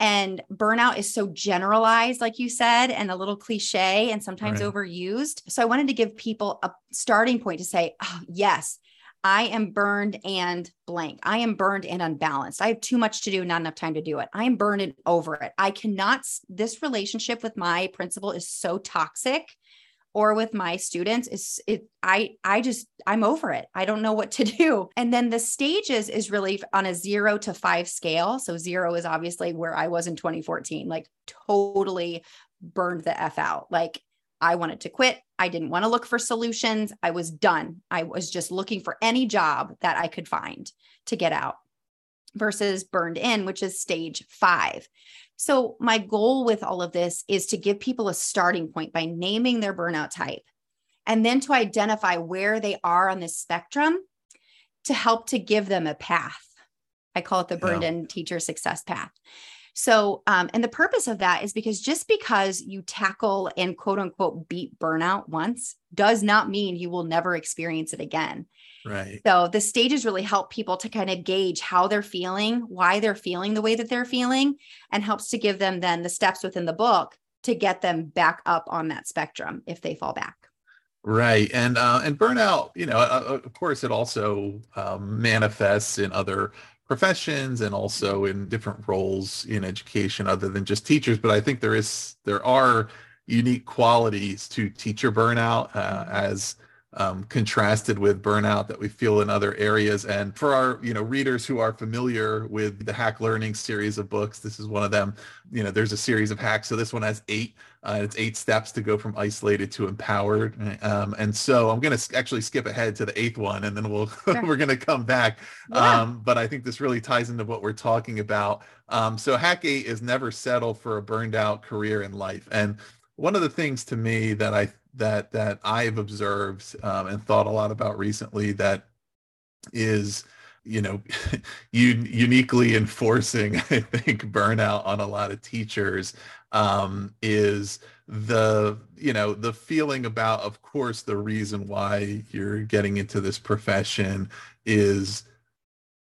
And 0.01 0.41
burnout 0.49 0.97
is 0.97 1.13
so 1.13 1.27
generalized 1.27 2.21
like 2.21 2.39
you 2.39 2.49
said 2.49 2.87
and 2.87 3.11
a 3.11 3.15
little 3.15 3.35
cliche 3.35 4.11
and 4.11 4.23
sometimes 4.23 4.61
right. 4.61 4.73
overused. 4.73 5.41
So 5.49 5.61
i 5.61 5.65
wanted 5.65 5.87
to 5.87 5.93
give 5.93 6.15
people 6.15 6.59
a 6.63 6.71
starting 6.91 7.39
point 7.39 7.59
to 7.59 7.65
say 7.65 7.95
oh 8.01 8.19
yes 8.27 8.79
i 9.23 9.43
am 9.43 9.71
burned 9.71 10.19
and 10.23 10.69
blank. 10.87 11.19
I 11.23 11.39
am 11.39 11.55
burned 11.55 11.85
and 11.85 12.01
unbalanced. 12.01 12.61
I 12.61 12.69
have 12.69 12.81
too 12.81 12.97
much 12.97 13.23
to 13.23 13.31
do 13.31 13.43
not 13.43 13.61
enough 13.61 13.75
time 13.75 13.95
to 13.95 14.01
do 14.01 14.19
it. 14.19 14.29
I 14.33 14.45
am 14.45 14.55
burned 14.55 14.81
and 14.81 14.93
over 15.05 15.35
it. 15.35 15.51
I 15.57 15.71
cannot 15.71 16.21
this 16.47 16.81
relationship 16.81 17.43
with 17.43 17.57
my 17.57 17.89
principal 17.93 18.31
is 18.31 18.47
so 18.47 18.77
toxic 18.77 19.49
or 20.13 20.33
with 20.33 20.53
my 20.53 20.75
students 20.75 21.27
is 21.27 21.59
it 21.67 21.87
i 22.01 22.31
i 22.43 22.61
just 22.61 22.87
i'm 23.05 23.23
over 23.23 23.51
it. 23.51 23.67
I 23.73 23.85
don't 23.85 24.01
know 24.01 24.13
what 24.13 24.31
to 24.31 24.43
do. 24.63 24.89
And 24.95 25.13
then 25.13 25.29
the 25.29 25.39
stages 25.39 26.09
is 26.09 26.31
really 26.31 26.61
on 26.73 26.85
a 26.85 26.95
0 26.95 27.37
to 27.39 27.53
5 27.53 27.87
scale. 27.87 28.39
So 28.39 28.57
0 28.57 28.95
is 28.95 29.05
obviously 29.05 29.53
where 29.53 29.75
i 29.75 29.87
was 29.87 30.07
in 30.07 30.15
2014 30.15 30.87
like 30.87 31.07
totally 31.47 32.23
burned 32.61 33.03
the 33.03 33.19
f 33.19 33.37
out. 33.37 33.71
Like 33.71 34.01
i 34.41 34.55
wanted 34.55 34.81
to 34.81 34.89
quit. 34.89 35.19
I 35.37 35.49
didn't 35.49 35.69
want 35.69 35.85
to 35.85 35.89
look 35.89 36.05
for 36.05 36.19
solutions. 36.19 36.91
I 37.01 37.11
was 37.11 37.31
done. 37.31 37.77
I 37.89 38.03
was 38.03 38.29
just 38.29 38.51
looking 38.51 38.81
for 38.81 38.97
any 39.01 39.25
job 39.25 39.75
that 39.81 39.97
i 39.97 40.07
could 40.07 40.27
find 40.27 40.71
to 41.07 41.15
get 41.15 41.33
out 41.33 41.55
versus 42.35 42.83
burned 42.83 43.17
in 43.17 43.43
which 43.45 43.63
is 43.63 43.81
stage 43.81 44.23
5 44.29 44.87
so, 45.41 45.77
my 45.79 45.99
goal 45.99 46.43
with 46.43 46.65
all 46.65 46.81
of 46.81 46.91
this 46.91 47.23
is 47.29 47.45
to 47.47 47.57
give 47.57 47.79
people 47.79 48.09
a 48.09 48.13
starting 48.13 48.67
point 48.73 48.91
by 48.91 49.05
naming 49.05 49.61
their 49.61 49.73
burnout 49.73 50.09
type 50.09 50.41
and 51.05 51.25
then 51.25 51.39
to 51.39 51.53
identify 51.53 52.17
where 52.17 52.59
they 52.59 52.77
are 52.83 53.07
on 53.07 53.21
this 53.21 53.37
spectrum 53.37 53.99
to 54.83 54.93
help 54.93 55.29
to 55.29 55.39
give 55.39 55.69
them 55.69 55.87
a 55.87 55.95
path. 55.95 56.45
I 57.15 57.21
call 57.21 57.39
it 57.39 57.47
the 57.47 57.55
burned 57.55 57.85
in 57.85 58.05
teacher 58.05 58.41
success 58.41 58.83
path. 58.83 59.11
So, 59.79 60.23
um, 60.27 60.49
and 60.53 60.61
the 60.61 60.67
purpose 60.67 61.07
of 61.07 61.19
that 61.19 61.41
is 61.41 61.53
because 61.53 61.79
just 61.79 62.09
because 62.09 62.59
you 62.59 62.81
tackle 62.81 63.49
and 63.55 63.77
quote 63.77 63.97
unquote 63.97 64.49
beat 64.49 64.77
burnout 64.77 65.29
once 65.29 65.77
does 65.93 66.21
not 66.21 66.49
mean 66.49 66.75
you 66.75 66.89
will 66.89 67.05
never 67.05 67.33
experience 67.33 67.93
it 67.93 68.01
again. 68.01 68.45
Right. 68.85 69.21
So 69.25 69.47
the 69.47 69.61
stages 69.61 70.03
really 70.03 70.21
help 70.21 70.49
people 70.49 70.75
to 70.75 70.89
kind 70.89 71.09
of 71.09 71.23
gauge 71.23 71.61
how 71.61 71.87
they're 71.87 72.01
feeling, 72.01 72.59
why 72.67 72.99
they're 72.99 73.15
feeling 73.15 73.53
the 73.53 73.61
way 73.61 73.75
that 73.75 73.87
they're 73.87 74.03
feeling, 74.03 74.57
and 74.91 75.01
helps 75.01 75.29
to 75.29 75.37
give 75.37 75.59
them 75.59 75.79
then 75.79 76.03
the 76.03 76.09
steps 76.09 76.43
within 76.43 76.65
the 76.65 76.73
book 76.73 77.17
to 77.43 77.55
get 77.55 77.79
them 77.79 78.03
back 78.03 78.41
up 78.45 78.65
on 78.67 78.89
that 78.89 79.07
spectrum 79.07 79.63
if 79.65 79.79
they 79.79 79.95
fall 79.95 80.11
back. 80.11 80.35
Right, 81.03 81.49
and 81.53 81.77
uh, 81.77 82.01
and 82.03 82.19
burnout, 82.19 82.71
you 82.75 82.85
know, 82.85 82.97
uh, 82.97 83.23
uh 83.25 83.33
of 83.35 83.53
course, 83.53 83.85
it 83.85 83.91
also 83.91 84.59
um, 84.75 85.21
manifests 85.21 85.99
in 85.99 86.11
other 86.11 86.51
professions 86.89 87.61
and 87.61 87.73
also 87.73 88.25
in 88.25 88.49
different 88.49 88.83
roles 88.87 89.45
in 89.45 89.63
education 89.63 90.27
other 90.27 90.49
than 90.49 90.65
just 90.65 90.85
teachers. 90.85 91.19
But 91.19 91.31
I 91.31 91.39
think 91.39 91.61
there 91.61 91.75
is 91.75 92.17
there 92.25 92.43
are 92.45 92.89
unique 93.27 93.65
qualities 93.65 94.49
to 94.49 94.69
teacher 94.71 95.11
burnout 95.11 95.73
uh, 95.75 96.05
as 96.09 96.55
um, 96.93 97.23
contrasted 97.25 97.99
with 97.99 98.23
burnout 98.23 98.67
that 98.67 98.79
we 98.79 98.87
feel 98.87 99.21
in 99.21 99.29
other 99.29 99.53
areas. 99.55 100.05
And 100.05 100.35
for 100.35 100.53
our, 100.55 100.79
you 100.81 100.93
know, 100.93 101.03
readers 101.03 101.45
who 101.45 101.59
are 101.59 101.71
familiar 101.71 102.47
with 102.47 102.85
the 102.85 102.93
Hack 102.93 103.21
Learning 103.21 103.53
series 103.53 103.99
of 103.99 104.09
books, 104.09 104.39
this 104.39 104.59
is 104.59 104.67
one 104.67 104.83
of 104.83 104.89
them. 104.89 105.13
You 105.51 105.63
know, 105.63 105.71
there's 105.71 105.91
a 105.91 105.97
series 105.97 106.31
of 106.31 106.39
hacks. 106.39 106.67
So 106.67 106.75
this 106.75 106.91
one 106.91 107.03
has 107.03 107.21
eight. 107.27 107.55
Uh, 107.83 107.99
it's 108.01 108.17
eight 108.17 108.35
steps 108.35 108.71
to 108.73 108.81
go 108.81 108.97
from 108.97 109.15
isolated 109.17 109.71
to 109.73 109.87
empowered. 109.87 110.55
Um, 110.83 111.15
and 111.17 111.33
so 111.35 111.69
I'm 111.69 111.79
going 111.79 111.95
to 111.95 112.17
actually 112.17 112.41
skip 112.41 112.65
ahead 112.65 112.95
to 112.97 113.05
the 113.05 113.17
eighth 113.17 113.37
one, 113.37 113.63
and 113.63 113.77
then 113.77 113.89
we'll 113.89 114.07
sure. 114.25 114.45
we're 114.45 114.57
going 114.57 114.69
to 114.69 114.77
come 114.77 115.03
back. 115.03 115.39
Yeah. 115.71 116.01
Um, 116.01 116.21
but 116.25 116.37
I 116.37 116.47
think 116.47 116.65
this 116.65 116.81
really 116.81 116.99
ties 116.99 117.29
into 117.29 117.45
what 117.45 117.61
we're 117.61 117.71
talking 117.71 118.19
about. 118.19 118.63
Um, 118.89 119.17
so 119.17 119.37
Hack 119.37 119.63
Eight 119.63 119.85
is 119.85 120.01
never 120.01 120.31
settle 120.31 120.73
for 120.73 120.97
a 120.97 121.01
burned 121.01 121.35
out 121.35 121.61
career 121.61 122.01
in 122.01 122.13
life. 122.13 122.49
And 122.51 122.77
one 123.15 123.35
of 123.35 123.41
the 123.41 123.49
things 123.49 123.85
to 123.85 123.97
me 123.97 124.33
that 124.33 124.53
I 124.53 124.71
that 124.95 125.31
that 125.31 125.59
I've 125.63 125.97
observed 125.97 126.75
um, 126.83 127.07
and 127.07 127.23
thought 127.23 127.47
a 127.47 127.51
lot 127.51 127.71
about 127.71 127.97
recently 127.97 128.51
that 128.53 128.87
is 129.73 130.23
you 130.63 130.81
know 130.81 131.01
un- 131.73 132.07
uniquely 132.09 132.75
enforcing 132.75 133.55
i 133.69 133.79
think 133.79 134.25
burnout 134.31 134.85
on 134.85 134.99
a 134.99 135.07
lot 135.07 135.31
of 135.31 135.41
teachers 135.41 136.13
um, 136.51 137.13
is 137.21 137.79
the 138.07 138.77
you 138.97 139.13
know 139.13 139.33
the 139.33 139.53
feeling 139.53 140.05
about 140.05 140.41
of 140.41 140.61
course 140.61 141.01
the 141.01 141.15
reason 141.15 141.67
why 141.67 142.23
you're 142.31 142.61
getting 142.61 142.97
into 142.97 143.21
this 143.21 143.37
profession 143.37 144.29
is 144.65 145.23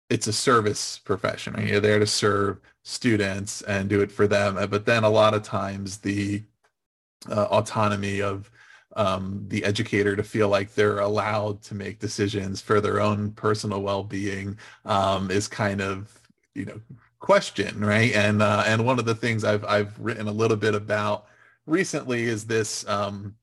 it's 0.09 0.27
a 0.27 0.33
service 0.33 0.99
profession 0.99 1.55
you're 1.65 1.79
there 1.79 1.99
to 1.99 2.07
serve 2.07 2.59
students 2.83 3.61
and 3.63 3.89
do 3.89 4.01
it 4.01 4.11
for 4.11 4.27
them 4.27 4.55
but 4.69 4.85
then 4.85 5.03
a 5.03 5.09
lot 5.09 5.33
of 5.33 5.43
times 5.43 5.97
the 5.99 6.43
uh, 7.29 7.45
autonomy 7.45 8.21
of 8.21 8.51
um, 8.95 9.45
the 9.47 9.63
educator 9.63 10.15
to 10.15 10.23
feel 10.23 10.49
like 10.49 10.73
they're 10.73 10.99
allowed 10.99 11.61
to 11.63 11.75
make 11.75 11.99
decisions 11.99 12.61
for 12.61 12.79
their 12.79 13.01
own 13.01 13.31
personal 13.31 13.81
well-being 13.81 14.57
um, 14.85 15.31
is 15.31 15.47
kind 15.47 15.81
of 15.81 16.19
you 16.53 16.65
know 16.65 16.79
question 17.19 17.79
right 17.79 18.13
and 18.13 18.41
uh, 18.41 18.63
and 18.67 18.85
one 18.85 18.99
of 18.99 19.05
the 19.05 19.15
things 19.15 19.43
I've 19.43 19.63
I've 19.65 19.97
written 19.99 20.27
a 20.27 20.31
little 20.31 20.57
bit 20.57 20.75
about 20.75 21.25
recently 21.65 22.23
is 22.23 22.45
this 22.45 22.87
um, 22.87 23.35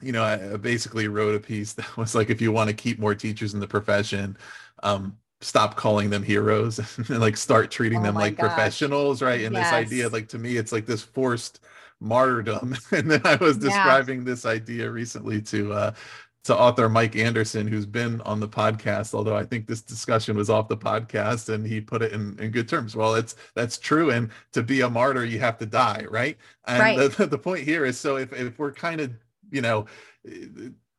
you 0.00 0.12
know 0.12 0.24
I 0.24 0.56
basically 0.56 1.08
wrote 1.08 1.34
a 1.34 1.40
piece 1.40 1.72
that 1.74 1.96
was 1.96 2.14
like 2.14 2.30
if 2.30 2.40
you 2.40 2.52
want 2.52 2.68
to 2.68 2.74
keep 2.74 2.98
more 2.98 3.14
teachers 3.14 3.54
in 3.54 3.60
the 3.60 3.68
profession 3.68 4.36
um, 4.82 5.16
stop 5.40 5.76
calling 5.76 6.10
them 6.10 6.22
heroes 6.22 6.78
and 7.08 7.20
like 7.20 7.36
start 7.36 7.70
treating 7.70 8.00
oh 8.00 8.02
them 8.02 8.14
like 8.14 8.36
gosh. 8.36 8.46
professionals 8.46 9.22
right 9.22 9.42
and 9.44 9.54
yes. 9.54 9.66
this 9.66 9.72
idea 9.72 10.08
like 10.08 10.28
to 10.28 10.38
me 10.38 10.56
it's 10.56 10.72
like 10.72 10.86
this 10.86 11.02
forced 11.02 11.60
martyrdom. 12.00 12.76
and 12.92 13.10
then 13.10 13.22
I 13.24 13.36
was 13.36 13.56
describing 13.56 14.20
yeah. 14.20 14.24
this 14.24 14.46
idea 14.46 14.90
recently 14.90 15.42
to 15.42 15.72
uh, 15.72 15.94
to 16.44 16.56
author 16.56 16.88
Mike 16.88 17.14
Anderson, 17.14 17.66
who's 17.66 17.84
been 17.84 18.22
on 18.22 18.40
the 18.40 18.48
podcast, 18.48 19.12
although 19.12 19.36
I 19.36 19.44
think 19.44 19.66
this 19.66 19.82
discussion 19.82 20.36
was 20.36 20.48
off 20.48 20.68
the 20.68 20.78
podcast 20.78 21.52
and 21.52 21.66
he 21.66 21.80
put 21.80 22.00
it 22.00 22.12
in, 22.12 22.38
in 22.38 22.50
good 22.50 22.68
terms. 22.68 22.96
Well, 22.96 23.16
it's 23.16 23.36
that's 23.54 23.76
true. 23.76 24.10
And 24.10 24.30
to 24.52 24.62
be 24.62 24.80
a 24.80 24.88
martyr, 24.88 25.26
you 25.26 25.40
have 25.40 25.58
to 25.58 25.66
die, 25.66 26.06
right? 26.10 26.38
And 26.66 26.80
right. 26.80 27.10
The, 27.16 27.26
the 27.30 27.38
point 27.38 27.64
here 27.64 27.84
is 27.84 28.00
so 28.00 28.16
if, 28.16 28.32
if 28.32 28.58
we're 28.58 28.72
kind 28.72 29.00
of, 29.02 29.12
you 29.50 29.60
know, 29.60 29.86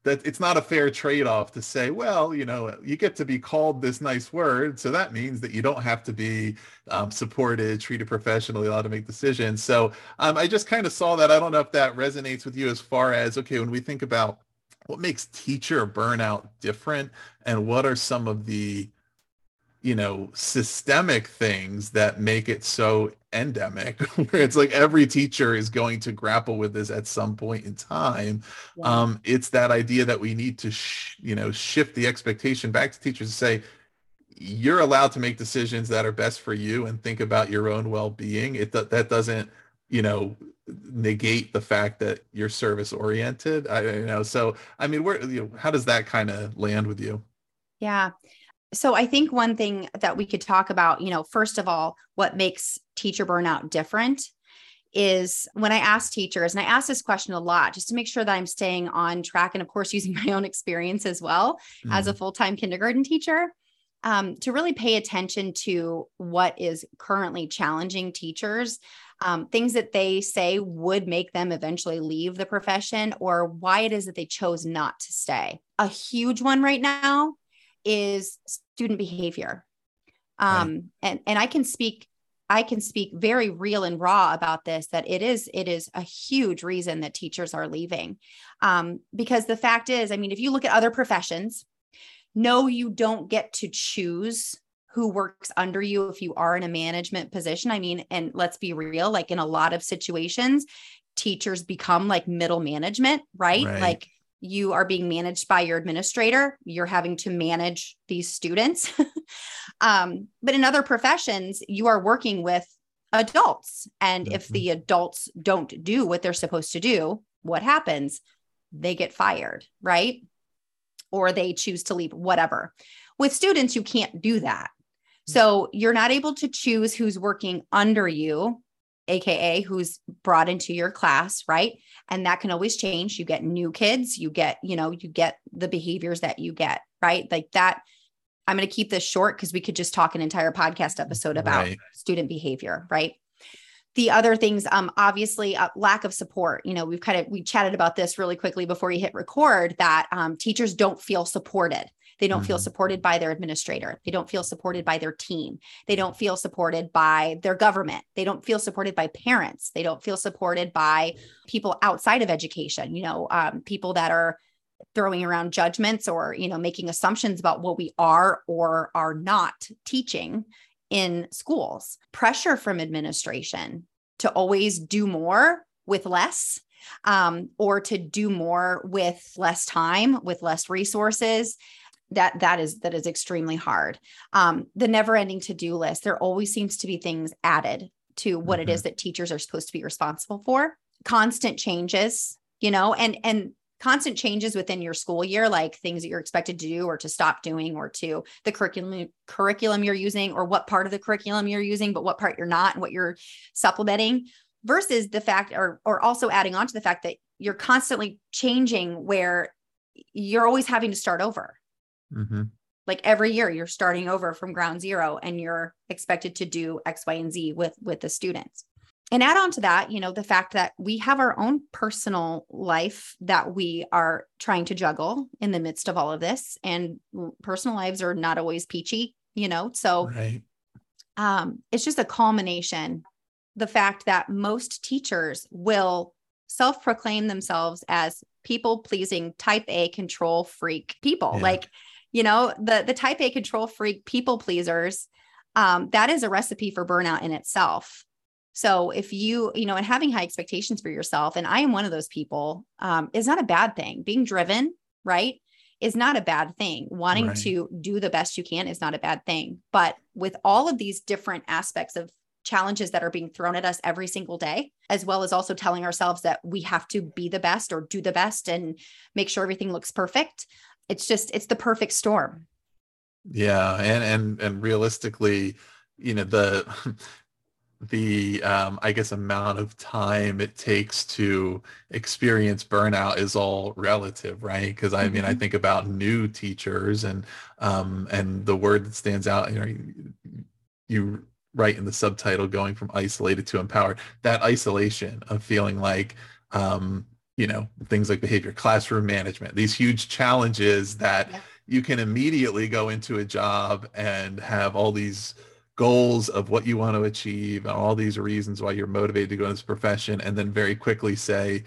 that 0.03 0.25
it's 0.25 0.39
not 0.39 0.55
a 0.57 0.61
fair 0.61 0.89
trade-off 0.89 1.51
to 1.51 1.61
say 1.61 1.91
well 1.91 2.33
you 2.33 2.45
know 2.45 2.75
you 2.83 2.95
get 2.95 3.15
to 3.15 3.25
be 3.25 3.37
called 3.37 3.81
this 3.81 4.01
nice 4.01 4.31
word 4.31 4.79
so 4.79 4.91
that 4.91 5.13
means 5.13 5.41
that 5.41 5.51
you 5.51 5.61
don't 5.61 5.81
have 5.81 6.03
to 6.03 6.13
be 6.13 6.55
um, 6.89 7.11
supported 7.11 7.79
treated 7.79 8.07
professionally 8.07 8.67
allowed 8.67 8.83
to 8.83 8.89
make 8.89 9.05
decisions. 9.07 9.63
So 9.63 9.91
um, 10.19 10.37
i 10.37 10.47
just 10.47 10.67
kind 10.67 10.85
of 10.85 10.91
saw 10.91 11.15
that. 11.15 11.31
I 11.31 11.39
don't 11.39 11.51
know 11.51 11.59
if 11.59 11.71
that 11.71 11.95
resonates 11.95 12.45
with 12.45 12.55
you 12.55 12.69
as 12.69 12.79
far 12.79 13.13
as 13.13 13.37
okay 13.37 13.59
when 13.59 13.71
we 13.71 13.79
think 13.79 14.01
about 14.01 14.39
what 14.87 14.99
makes 14.99 15.27
teacher 15.27 15.85
burnout 15.85 16.47
different 16.59 17.11
and 17.45 17.67
what 17.67 17.85
are 17.85 17.95
some 17.95 18.27
of 18.27 18.45
the 18.45 18.89
you 19.81 19.95
know 19.95 20.29
systemic 20.33 21.27
things 21.27 21.91
that 21.91 22.19
make 22.19 22.49
it 22.49 22.63
so 22.63 23.11
endemic 23.33 24.01
where 24.31 24.41
it's 24.41 24.55
like 24.55 24.71
every 24.71 25.07
teacher 25.07 25.55
is 25.55 25.69
going 25.69 25.99
to 25.99 26.11
grapple 26.11 26.57
with 26.57 26.73
this 26.73 26.89
at 26.89 27.07
some 27.07 27.35
point 27.35 27.65
in 27.65 27.75
time. 27.75 28.41
Um 28.83 29.21
it's 29.23 29.49
that 29.49 29.71
idea 29.71 30.05
that 30.05 30.19
we 30.19 30.33
need 30.33 30.57
to 30.59 30.71
sh- 30.71 31.17
you 31.21 31.35
know 31.35 31.51
shift 31.51 31.95
the 31.95 32.07
expectation 32.07 32.71
back 32.71 32.91
to 32.91 32.99
teachers 32.99 33.29
to 33.29 33.33
say 33.33 33.63
you're 34.35 34.79
allowed 34.79 35.11
to 35.11 35.19
make 35.19 35.37
decisions 35.37 35.89
that 35.89 36.05
are 36.05 36.11
best 36.11 36.41
for 36.41 36.53
you 36.53 36.85
and 36.85 37.01
think 37.03 37.19
about 37.19 37.49
your 37.49 37.67
own 37.69 37.89
well-being. 37.89 38.55
It 38.55 38.71
that 38.71 39.09
doesn't 39.09 39.49
you 39.89 40.01
know 40.01 40.35
negate 40.91 41.51
the 41.53 41.61
fact 41.61 41.99
that 41.99 42.19
you're 42.31 42.47
service 42.49 42.93
oriented 42.93 43.67
i 43.67 43.81
you 43.81 44.05
know 44.05 44.21
so 44.21 44.55
i 44.77 44.85
mean 44.85 45.03
where 45.03 45.19
you 45.25 45.41
know 45.41 45.57
how 45.57 45.71
does 45.71 45.85
that 45.85 46.05
kind 46.05 46.29
of 46.29 46.55
land 46.57 46.85
with 46.85 46.99
you? 46.99 47.23
Yeah 47.79 48.11
so 48.73 48.93
I 48.93 49.05
think 49.05 49.31
one 49.31 49.55
thing 49.55 49.89
that 49.99 50.17
we 50.17 50.25
could 50.25 50.41
talk 50.41 50.69
about, 50.69 51.01
you 51.01 51.09
know, 51.09 51.23
first 51.23 51.57
of 51.57 51.67
all, 51.67 51.95
what 52.15 52.37
makes 52.37 52.77
teacher 52.95 53.25
burnout 53.25 53.69
different 53.69 54.21
is 54.93 55.47
when 55.53 55.71
I 55.71 55.77
ask 55.77 56.11
teachers, 56.11 56.53
and 56.53 56.61
I 56.61 56.67
ask 56.67 56.87
this 56.87 57.01
question 57.01 57.33
a 57.33 57.39
lot 57.39 57.73
just 57.73 57.89
to 57.89 57.95
make 57.95 58.07
sure 58.07 58.23
that 58.23 58.35
I'm 58.35 58.47
staying 58.47 58.89
on 58.89 59.23
track, 59.23 59.51
and 59.53 59.61
of 59.61 59.67
course, 59.67 59.93
using 59.93 60.13
my 60.13 60.33
own 60.33 60.45
experience 60.45 61.05
as 61.05 61.21
well 61.21 61.59
mm. 61.85 61.93
as 61.93 62.07
a 62.07 62.11
mm-hmm. 62.11 62.17
full 62.17 62.31
time 62.31 62.55
kindergarten 62.55 63.03
teacher, 63.03 63.53
um, 64.03 64.37
to 64.37 64.51
really 64.51 64.73
pay 64.73 64.95
attention 64.95 65.53
to 65.53 66.07
what 66.17 66.59
is 66.59 66.85
currently 66.97 67.47
challenging 67.47 68.13
teachers, 68.13 68.79
um, 69.21 69.47
things 69.47 69.73
that 69.73 69.91
they 69.91 70.21
say 70.21 70.59
would 70.59 71.07
make 71.07 71.33
them 71.33 71.51
eventually 71.51 71.99
leave 71.99 72.35
the 72.35 72.45
profession, 72.45 73.13
or 73.19 73.45
why 73.45 73.81
it 73.81 73.91
is 73.91 74.05
that 74.05 74.15
they 74.15 74.25
chose 74.25 74.65
not 74.65 74.99
to 75.01 75.11
stay. 75.11 75.59
A 75.77 75.87
huge 75.87 76.41
one 76.41 76.63
right 76.63 76.81
now 76.81 77.35
is 77.85 78.37
student 78.47 78.99
behavior. 78.99 79.65
Um, 80.37 80.73
right. 80.73 80.83
and, 81.01 81.19
and 81.27 81.39
I 81.39 81.47
can 81.47 81.63
speak, 81.63 82.07
I 82.49 82.63
can 82.63 82.81
speak 82.81 83.11
very 83.13 83.49
real 83.49 83.83
and 83.83 83.99
raw 83.99 84.33
about 84.33 84.65
this, 84.65 84.87
that 84.87 85.09
it 85.09 85.21
is, 85.21 85.49
it 85.53 85.67
is 85.67 85.89
a 85.93 86.01
huge 86.01 86.63
reason 86.63 87.01
that 87.01 87.13
teachers 87.13 87.53
are 87.53 87.67
leaving. 87.67 88.17
Um, 88.61 89.01
because 89.15 89.45
the 89.45 89.57
fact 89.57 89.89
is, 89.89 90.11
I 90.11 90.17
mean, 90.17 90.31
if 90.31 90.39
you 90.39 90.51
look 90.51 90.65
at 90.65 90.73
other 90.73 90.91
professions, 90.91 91.65
no, 92.33 92.67
you 92.67 92.89
don't 92.89 93.29
get 93.29 93.53
to 93.53 93.67
choose 93.67 94.55
who 94.93 95.09
works 95.09 95.51
under 95.55 95.81
you 95.81 96.09
if 96.09 96.21
you 96.21 96.33
are 96.33 96.57
in 96.57 96.63
a 96.63 96.67
management 96.67 97.31
position. 97.31 97.69
I 97.69 97.79
mean, 97.79 98.05
and 98.09 98.31
let's 98.33 98.57
be 98.57 98.73
real, 98.73 99.11
like 99.11 99.29
in 99.29 99.39
a 99.39 99.45
lot 99.45 99.73
of 99.73 99.83
situations, 99.83 100.65
teachers 101.15 101.63
become 101.63 102.07
like 102.07 102.27
middle 102.27 102.59
management, 102.59 103.21
right? 103.37 103.65
right. 103.65 103.81
Like 103.81 104.07
you 104.41 104.73
are 104.73 104.85
being 104.85 105.09
managed 105.09 105.47
by 105.47 105.61
your 105.61 105.77
administrator. 105.77 106.57
You're 106.63 106.85
having 106.85 107.17
to 107.17 107.29
manage 107.29 107.97
these 108.07 108.31
students. 108.31 108.91
Um, 109.81 110.27
but 110.43 110.55
in 110.55 110.65
other 110.65 110.83
professions 110.83 111.61
you 111.69 111.87
are 111.87 112.03
working 112.03 112.43
with 112.43 112.65
adults. 113.13 113.87
And 114.01 114.25
mm-hmm. 114.25 114.35
if 114.35 114.49
the 114.49 114.71
adults 114.71 115.29
don't 115.41 115.83
do 115.83 116.05
what 116.05 116.21
they're 116.21 116.33
supposed 116.33 116.73
to 116.73 116.79
do 116.79 117.23
what 117.43 117.63
happens? 117.63 118.19
They 118.73 118.95
get 118.95 119.13
fired 119.13 119.65
right? 119.81 120.21
Or 121.11 121.31
they 121.31 121.53
choose 121.53 121.83
to 121.83 121.93
leave 121.93 122.11
whatever. 122.11 122.73
With 123.17 123.31
students 123.31 123.75
you 123.75 123.83
can't 123.83 124.21
do 124.21 124.41
that. 124.41 124.69
Mm. 125.29 125.33
so 125.33 125.69
you're 125.71 125.93
not 125.93 126.11
able 126.11 126.33
to 126.35 126.49
choose 126.49 126.93
who's 126.93 127.17
working 127.17 127.61
under 127.71 128.07
you 128.07 128.61
aka 129.09 129.61
who's 129.61 129.99
brought 130.23 130.49
into 130.49 130.73
your 130.73 130.91
class 130.91 131.43
right? 131.47 131.73
And 132.09 132.25
that 132.25 132.39
can 132.39 132.51
always 132.51 132.75
change. 132.75 133.19
You 133.19 133.25
get 133.25 133.43
new 133.43 133.71
kids 133.71 134.17
you 134.17 134.29
get 134.29 134.57
you 134.63 134.75
know 134.75 134.91
you 134.91 135.09
get 135.09 135.37
the 135.51 135.67
behaviors 135.67 136.21
that 136.21 136.39
you 136.39 136.53
get 136.53 136.81
right? 137.01 137.27
Like 137.31 137.51
that 137.53 137.81
i'm 138.47 138.57
going 138.57 138.67
to 138.67 138.73
keep 138.73 138.89
this 138.89 139.03
short 139.03 139.37
because 139.37 139.53
we 139.53 139.61
could 139.61 139.75
just 139.75 139.93
talk 139.93 140.15
an 140.15 140.21
entire 140.21 140.51
podcast 140.51 140.99
episode 140.99 141.37
about 141.37 141.65
right. 141.65 141.77
student 141.93 142.27
behavior 142.27 142.87
right? 142.89 143.13
The 143.95 144.11
other 144.11 144.35
things 144.35 144.65
um 144.71 144.91
obviously 144.97 145.55
uh, 145.55 145.69
lack 145.75 146.03
of 146.03 146.13
support. 146.13 146.65
You 146.65 146.73
know 146.73 146.85
we've 146.85 147.01
kind 147.01 147.19
of 147.19 147.27
we 147.27 147.43
chatted 147.43 147.73
about 147.73 147.95
this 147.95 148.17
really 148.17 148.35
quickly 148.35 148.65
before 148.65 148.91
you 148.91 148.99
hit 148.99 149.13
record 149.13 149.75
that 149.79 150.07
um, 150.11 150.37
teachers 150.37 150.73
don't 150.73 151.01
feel 151.01 151.25
supported 151.25 151.85
they 152.19 152.27
don't 152.27 152.39
mm-hmm. 152.39 152.47
feel 152.47 152.59
supported 152.59 153.01
by 153.01 153.17
their 153.17 153.31
administrator. 153.31 153.99
They 154.05 154.11
don't 154.11 154.29
feel 154.29 154.43
supported 154.43 154.85
by 154.85 154.97
their 154.97 155.11
team. 155.11 155.59
They 155.87 155.95
don't 155.95 156.15
feel 156.15 156.35
supported 156.35 156.91
by 156.91 157.39
their 157.41 157.55
government. 157.55 158.03
They 158.15 158.23
don't 158.23 158.45
feel 158.45 158.59
supported 158.59 158.95
by 158.95 159.07
parents. 159.07 159.71
They 159.71 159.83
don't 159.83 160.03
feel 160.03 160.17
supported 160.17 160.73
by 160.73 161.15
people 161.47 161.77
outside 161.81 162.21
of 162.21 162.29
education, 162.29 162.95
you 162.95 163.03
know, 163.03 163.27
um, 163.31 163.61
people 163.61 163.93
that 163.93 164.11
are 164.11 164.37
throwing 164.95 165.23
around 165.23 165.53
judgments 165.53 166.07
or, 166.07 166.33
you 166.33 166.47
know, 166.47 166.57
making 166.57 166.89
assumptions 166.89 167.39
about 167.39 167.61
what 167.61 167.77
we 167.77 167.93
are 167.97 168.41
or 168.47 168.91
are 168.95 169.13
not 169.13 169.67
teaching 169.85 170.45
in 170.89 171.27
schools. 171.31 171.97
Pressure 172.11 172.57
from 172.57 172.79
administration 172.79 173.85
to 174.19 174.29
always 174.31 174.79
do 174.79 175.07
more 175.07 175.65
with 175.85 176.05
less 176.05 176.59
um, 177.03 177.49
or 177.57 177.81
to 177.81 177.97
do 177.97 178.29
more 178.29 178.81
with 178.85 179.33
less 179.37 179.65
time, 179.65 180.23
with 180.23 180.41
less 180.41 180.69
resources 180.69 181.57
that 182.11 182.39
that 182.39 182.59
is 182.59 182.79
that 182.79 182.93
is 182.93 183.07
extremely 183.07 183.55
hard. 183.55 183.99
Um 184.33 184.67
the 184.75 184.87
never 184.87 185.15
ending 185.15 185.39
to-do 185.41 185.75
list 185.75 186.03
there 186.03 186.17
always 186.17 186.53
seems 186.53 186.77
to 186.77 186.87
be 186.87 186.97
things 186.97 187.33
added 187.43 187.89
to 188.17 188.37
what 188.39 188.59
mm-hmm. 188.59 188.69
it 188.69 188.73
is 188.73 188.83
that 188.83 188.97
teachers 188.97 189.31
are 189.31 189.39
supposed 189.39 189.67
to 189.67 189.73
be 189.73 189.83
responsible 189.83 190.41
for. 190.45 190.75
Constant 191.05 191.57
changes 191.57 192.37
you 192.59 192.71
know 192.71 192.93
and 192.93 193.17
and 193.23 193.51
constant 193.79 194.17
changes 194.17 194.55
within 194.55 194.81
your 194.81 194.93
school 194.93 195.23
year 195.23 195.47
like 195.47 195.75
things 195.75 196.01
that 196.01 196.09
you're 196.09 196.19
expected 196.19 196.59
to 196.59 196.67
do 196.67 196.85
or 196.85 196.97
to 196.97 197.07
stop 197.07 197.41
doing 197.41 197.75
or 197.75 197.89
to 197.89 198.23
the 198.43 198.51
curriculum 198.51 199.07
curriculum 199.25 199.83
you're 199.83 199.93
using 199.93 200.33
or 200.33 200.45
what 200.45 200.67
part 200.67 200.85
of 200.85 200.91
the 200.91 200.99
curriculum 200.99 201.47
you're 201.47 201.61
using 201.61 201.93
but 201.93 202.03
what 202.03 202.17
part 202.17 202.37
you're 202.37 202.47
not 202.47 202.75
and 202.75 202.81
what 202.81 202.91
you're 202.91 203.15
supplementing 203.53 204.25
versus 204.63 205.09
the 205.09 205.21
fact 205.21 205.53
or 205.53 205.79
or 205.85 206.01
also 206.01 206.29
adding 206.29 206.55
on 206.55 206.67
to 206.67 206.73
the 206.73 206.81
fact 206.81 207.03
that 207.03 207.15
you're 207.37 207.53
constantly 207.53 208.19
changing 208.31 209.05
where 209.05 209.53
you're 210.13 210.45
always 210.45 210.67
having 210.67 210.91
to 210.91 210.97
start 210.97 211.21
over 211.21 211.55
Mm-hmm. 212.13 212.43
Like 212.87 213.01
every 213.03 213.31
year, 213.31 213.49
you're 213.49 213.67
starting 213.67 214.09
over 214.09 214.33
from 214.33 214.53
ground 214.53 214.81
zero, 214.81 215.19
and 215.21 215.39
you're 215.39 215.75
expected 215.89 216.35
to 216.37 216.45
do 216.45 216.79
X, 216.85 217.03
Y, 217.05 217.13
and 217.13 217.31
Z 217.31 217.53
with 217.53 217.75
with 217.81 217.99
the 217.99 218.09
students. 218.09 218.65
And 219.11 219.23
add 219.23 219.37
on 219.37 219.51
to 219.51 219.61
that, 219.61 219.91
you 219.91 219.99
know, 219.99 220.11
the 220.11 220.23
fact 220.23 220.53
that 220.53 220.73
we 220.77 220.99
have 220.99 221.19
our 221.19 221.37
own 221.39 221.61
personal 221.71 222.45
life 222.49 223.15
that 223.21 223.55
we 223.55 223.85
are 223.91 224.25
trying 224.37 224.65
to 224.65 224.75
juggle 224.75 225.29
in 225.41 225.51
the 225.51 225.59
midst 225.59 225.87
of 225.87 225.97
all 225.97 226.11
of 226.11 226.19
this, 226.19 226.57
and 226.63 226.99
personal 227.41 227.75
lives 227.75 228.03
are 228.03 228.13
not 228.13 228.37
always 228.37 228.65
peachy, 228.65 229.15
you 229.33 229.47
know. 229.47 229.71
So, 229.73 230.09
right. 230.09 230.43
um, 231.17 231.59
it's 231.71 231.85
just 231.85 231.99
a 231.99 232.05
culmination. 232.05 233.03
The 233.55 233.67
fact 233.67 234.05
that 234.05 234.29
most 234.29 234.83
teachers 234.83 235.47
will 235.49 236.13
self 236.47 236.83
proclaim 236.83 237.27
themselves 237.27 237.83
as 237.87 238.23
people 238.43 238.79
pleasing 238.79 239.33
type 239.37 239.65
A 239.67 239.89
control 239.89 240.43
freak 240.43 240.95
people. 241.01 241.33
Yeah. 241.35 241.41
Like 241.41 241.69
you 242.11 242.23
know 242.23 242.53
the 242.59 242.83
the 242.85 242.93
type 242.93 243.21
a 243.21 243.29
control 243.29 243.67
freak 243.67 244.05
people 244.05 244.37
pleasers 244.37 245.07
um, 245.55 245.89
that 245.91 246.09
is 246.09 246.23
a 246.23 246.29
recipe 246.29 246.71
for 246.71 246.85
burnout 246.85 247.21
in 247.21 247.31
itself. 247.31 248.05
So 248.53 248.91
if 248.91 249.13
you 249.13 249.51
you 249.55 249.65
know 249.65 249.75
and 249.75 249.85
having 249.85 250.11
high 250.11 250.23
expectations 250.23 250.81
for 250.81 250.89
yourself 250.89 251.35
and 251.35 251.47
i 251.47 251.59
am 251.59 251.71
one 251.71 251.85
of 251.85 251.91
those 251.91 252.07
people 252.07 252.65
um, 252.79 253.09
is 253.13 253.27
not 253.27 253.39
a 253.39 253.43
bad 253.43 253.75
thing. 253.75 254.03
Being 254.03 254.23
driven 254.23 254.73
right 255.03 255.35
is 255.79 255.95
not 255.95 256.17
a 256.17 256.21
bad 256.21 256.55
thing. 256.57 256.87
Wanting 256.89 257.27
right. 257.27 257.37
to 257.37 257.69
do 257.79 257.99
the 257.99 258.09
best 258.09 258.37
you 258.37 258.43
can 258.43 258.67
is 258.67 258.81
not 258.81 258.95
a 258.95 258.99
bad 258.99 259.25
thing. 259.25 259.59
But 259.71 259.95
with 260.13 260.35
all 260.43 260.67
of 260.67 260.77
these 260.77 260.99
different 261.01 261.45
aspects 261.47 261.95
of 261.95 262.09
challenges 262.43 262.91
that 262.91 263.03
are 263.03 263.09
being 263.09 263.29
thrown 263.29 263.55
at 263.55 263.65
us 263.65 263.79
every 263.83 264.07
single 264.07 264.37
day, 264.37 264.71
as 264.89 265.05
well 265.05 265.23
as 265.23 265.31
also 265.31 265.53
telling 265.53 265.85
ourselves 265.85 266.21
that 266.21 266.39
we 266.43 266.61
have 266.61 266.87
to 266.87 267.01
be 267.01 267.29
the 267.29 267.39
best 267.39 267.71
or 267.71 267.81
do 267.81 268.01
the 268.01 268.11
best 268.11 268.47
and 268.47 268.79
make 269.13 269.29
sure 269.29 269.43
everything 269.43 269.71
looks 269.71 269.91
perfect 269.91 270.47
it's 270.89 271.07
just 271.07 271.31
it's 271.33 271.45
the 271.45 271.55
perfect 271.55 271.93
storm. 271.93 272.47
Yeah 273.31 273.75
and 273.75 274.03
and 274.03 274.41
and 274.41 274.61
realistically 274.61 275.55
you 275.97 276.13
know 276.13 276.23
the 276.23 276.65
the 277.81 278.43
um 278.43 278.77
i 278.81 278.91
guess 278.91 279.13
amount 279.13 279.57
of 279.57 279.77
time 279.77 280.41
it 280.41 280.57
takes 280.57 281.05
to 281.05 281.61
experience 281.91 282.61
burnout 282.61 283.17
is 283.17 283.35
all 283.37 283.73
relative 283.77 284.43
right? 284.43 284.75
Because 284.75 284.93
i 284.93 285.05
mm-hmm. 285.05 285.15
mean 285.15 285.25
i 285.25 285.33
think 285.33 285.53
about 285.53 285.87
new 285.87 286.27
teachers 286.27 287.03
and 287.03 287.25
um 287.59 288.07
and 288.11 288.45
the 288.45 288.55
word 288.55 288.85
that 288.85 288.95
stands 288.95 289.27
out 289.27 289.53
you 289.53 289.59
know 289.59 290.43
you 290.87 291.23
write 291.55 291.77
in 291.77 291.85
the 291.85 291.93
subtitle 291.93 292.47
going 292.47 292.75
from 292.75 292.91
isolated 292.93 293.47
to 293.47 293.59
empowered. 293.59 293.99
That 294.21 294.41
isolation 294.43 295.23
of 295.29 295.43
feeling 295.43 295.79
like 295.79 296.15
um 296.51 297.05
you 297.39 297.47
know 297.47 297.65
things 297.87 298.09
like 298.09 298.19
behavior 298.19 298.51
classroom 298.51 299.05
management 299.05 299.55
these 299.55 299.73
huge 299.73 300.09
challenges 300.09 300.97
that 300.97 301.31
yeah. 301.31 301.39
you 301.67 301.81
can 301.81 301.97
immediately 301.97 302.67
go 302.67 302.89
into 302.89 303.19
a 303.19 303.25
job 303.25 303.87
and 303.95 304.41
have 304.41 304.75
all 304.75 304.91
these 304.91 305.35
goals 305.77 306.27
of 306.27 306.49
what 306.49 306.67
you 306.67 306.75
want 306.75 306.95
to 306.95 307.03
achieve 307.03 307.65
and 307.65 307.73
all 307.73 307.95
these 307.95 308.19
reasons 308.19 308.61
why 308.61 308.71
you're 308.71 308.85
motivated 308.85 309.29
to 309.29 309.37
go 309.37 309.45
into 309.45 309.53
this 309.53 309.61
profession 309.61 310.19
and 310.19 310.37
then 310.37 310.51
very 310.51 310.75
quickly 310.75 311.15
say 311.15 311.63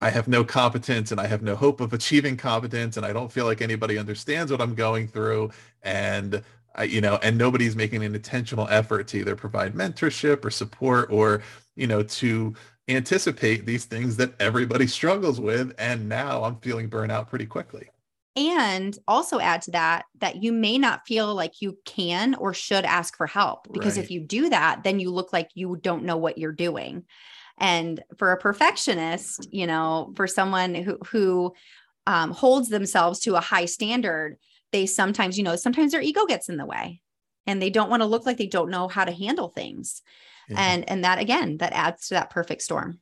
I 0.00 0.10
have 0.10 0.28
no 0.28 0.44
competence 0.44 1.10
and 1.10 1.20
I 1.20 1.26
have 1.26 1.42
no 1.42 1.56
hope 1.56 1.80
of 1.80 1.92
achieving 1.92 2.36
competence 2.36 2.96
and 2.96 3.04
I 3.04 3.12
don't 3.12 3.32
feel 3.32 3.46
like 3.46 3.60
anybody 3.60 3.98
understands 3.98 4.52
what 4.52 4.60
I'm 4.60 4.76
going 4.76 5.08
through 5.08 5.50
and 5.82 6.44
I, 6.76 6.84
you 6.84 7.00
know 7.00 7.18
and 7.24 7.36
nobody's 7.36 7.74
making 7.74 8.04
an 8.04 8.14
intentional 8.14 8.68
effort 8.68 9.08
to 9.08 9.18
either 9.18 9.34
provide 9.34 9.74
mentorship 9.74 10.44
or 10.44 10.50
support 10.50 11.10
or 11.10 11.42
you 11.74 11.88
know 11.88 12.04
to 12.04 12.54
anticipate 12.88 13.64
these 13.66 13.84
things 13.84 14.16
that 14.16 14.34
everybody 14.40 14.86
struggles 14.98 15.40
with 15.40 15.72
and 15.78 16.08
now 16.08 16.44
i'm 16.44 16.56
feeling 16.56 16.88
burnout 16.88 17.28
pretty 17.28 17.46
quickly. 17.46 17.88
And 18.36 18.98
also 19.06 19.38
add 19.38 19.62
to 19.62 19.70
that 19.70 20.06
that 20.18 20.42
you 20.42 20.52
may 20.52 20.76
not 20.76 21.06
feel 21.06 21.32
like 21.32 21.62
you 21.62 21.78
can 21.84 22.34
or 22.34 22.52
should 22.52 22.84
ask 22.84 23.16
for 23.16 23.28
help 23.28 23.72
because 23.72 23.96
right. 23.96 24.04
if 24.04 24.10
you 24.10 24.20
do 24.20 24.50
that 24.50 24.82
then 24.82 24.98
you 24.98 25.10
look 25.10 25.32
like 25.32 25.50
you 25.54 25.78
don't 25.80 26.04
know 26.04 26.16
what 26.16 26.36
you're 26.36 26.50
doing. 26.50 27.04
And 27.58 28.02
for 28.18 28.32
a 28.32 28.36
perfectionist 28.36 29.48
you 29.52 29.68
know 29.68 30.12
for 30.16 30.26
someone 30.26 30.74
who 30.74 30.98
who 31.06 31.54
um, 32.06 32.32
holds 32.32 32.68
themselves 32.68 33.20
to 33.20 33.36
a 33.36 33.40
high 33.40 33.66
standard 33.66 34.36
they 34.72 34.86
sometimes 34.86 35.38
you 35.38 35.44
know 35.44 35.54
sometimes 35.54 35.92
their 35.92 36.02
ego 36.02 36.26
gets 36.26 36.48
in 36.48 36.56
the 36.56 36.66
way 36.66 37.00
and 37.46 37.62
they 37.62 37.70
don't 37.70 37.88
want 37.88 38.02
to 38.02 38.06
look 38.08 38.26
like 38.26 38.36
they 38.36 38.46
don't 38.46 38.70
know 38.70 38.88
how 38.88 39.04
to 39.04 39.12
handle 39.12 39.48
things 39.48 40.02
yeah. 40.48 40.56
and 40.58 40.88
and 40.88 41.04
that 41.04 41.18
again 41.18 41.56
that 41.58 41.72
adds 41.72 42.08
to 42.08 42.14
that 42.14 42.30
perfect 42.30 42.62
storm 42.62 42.98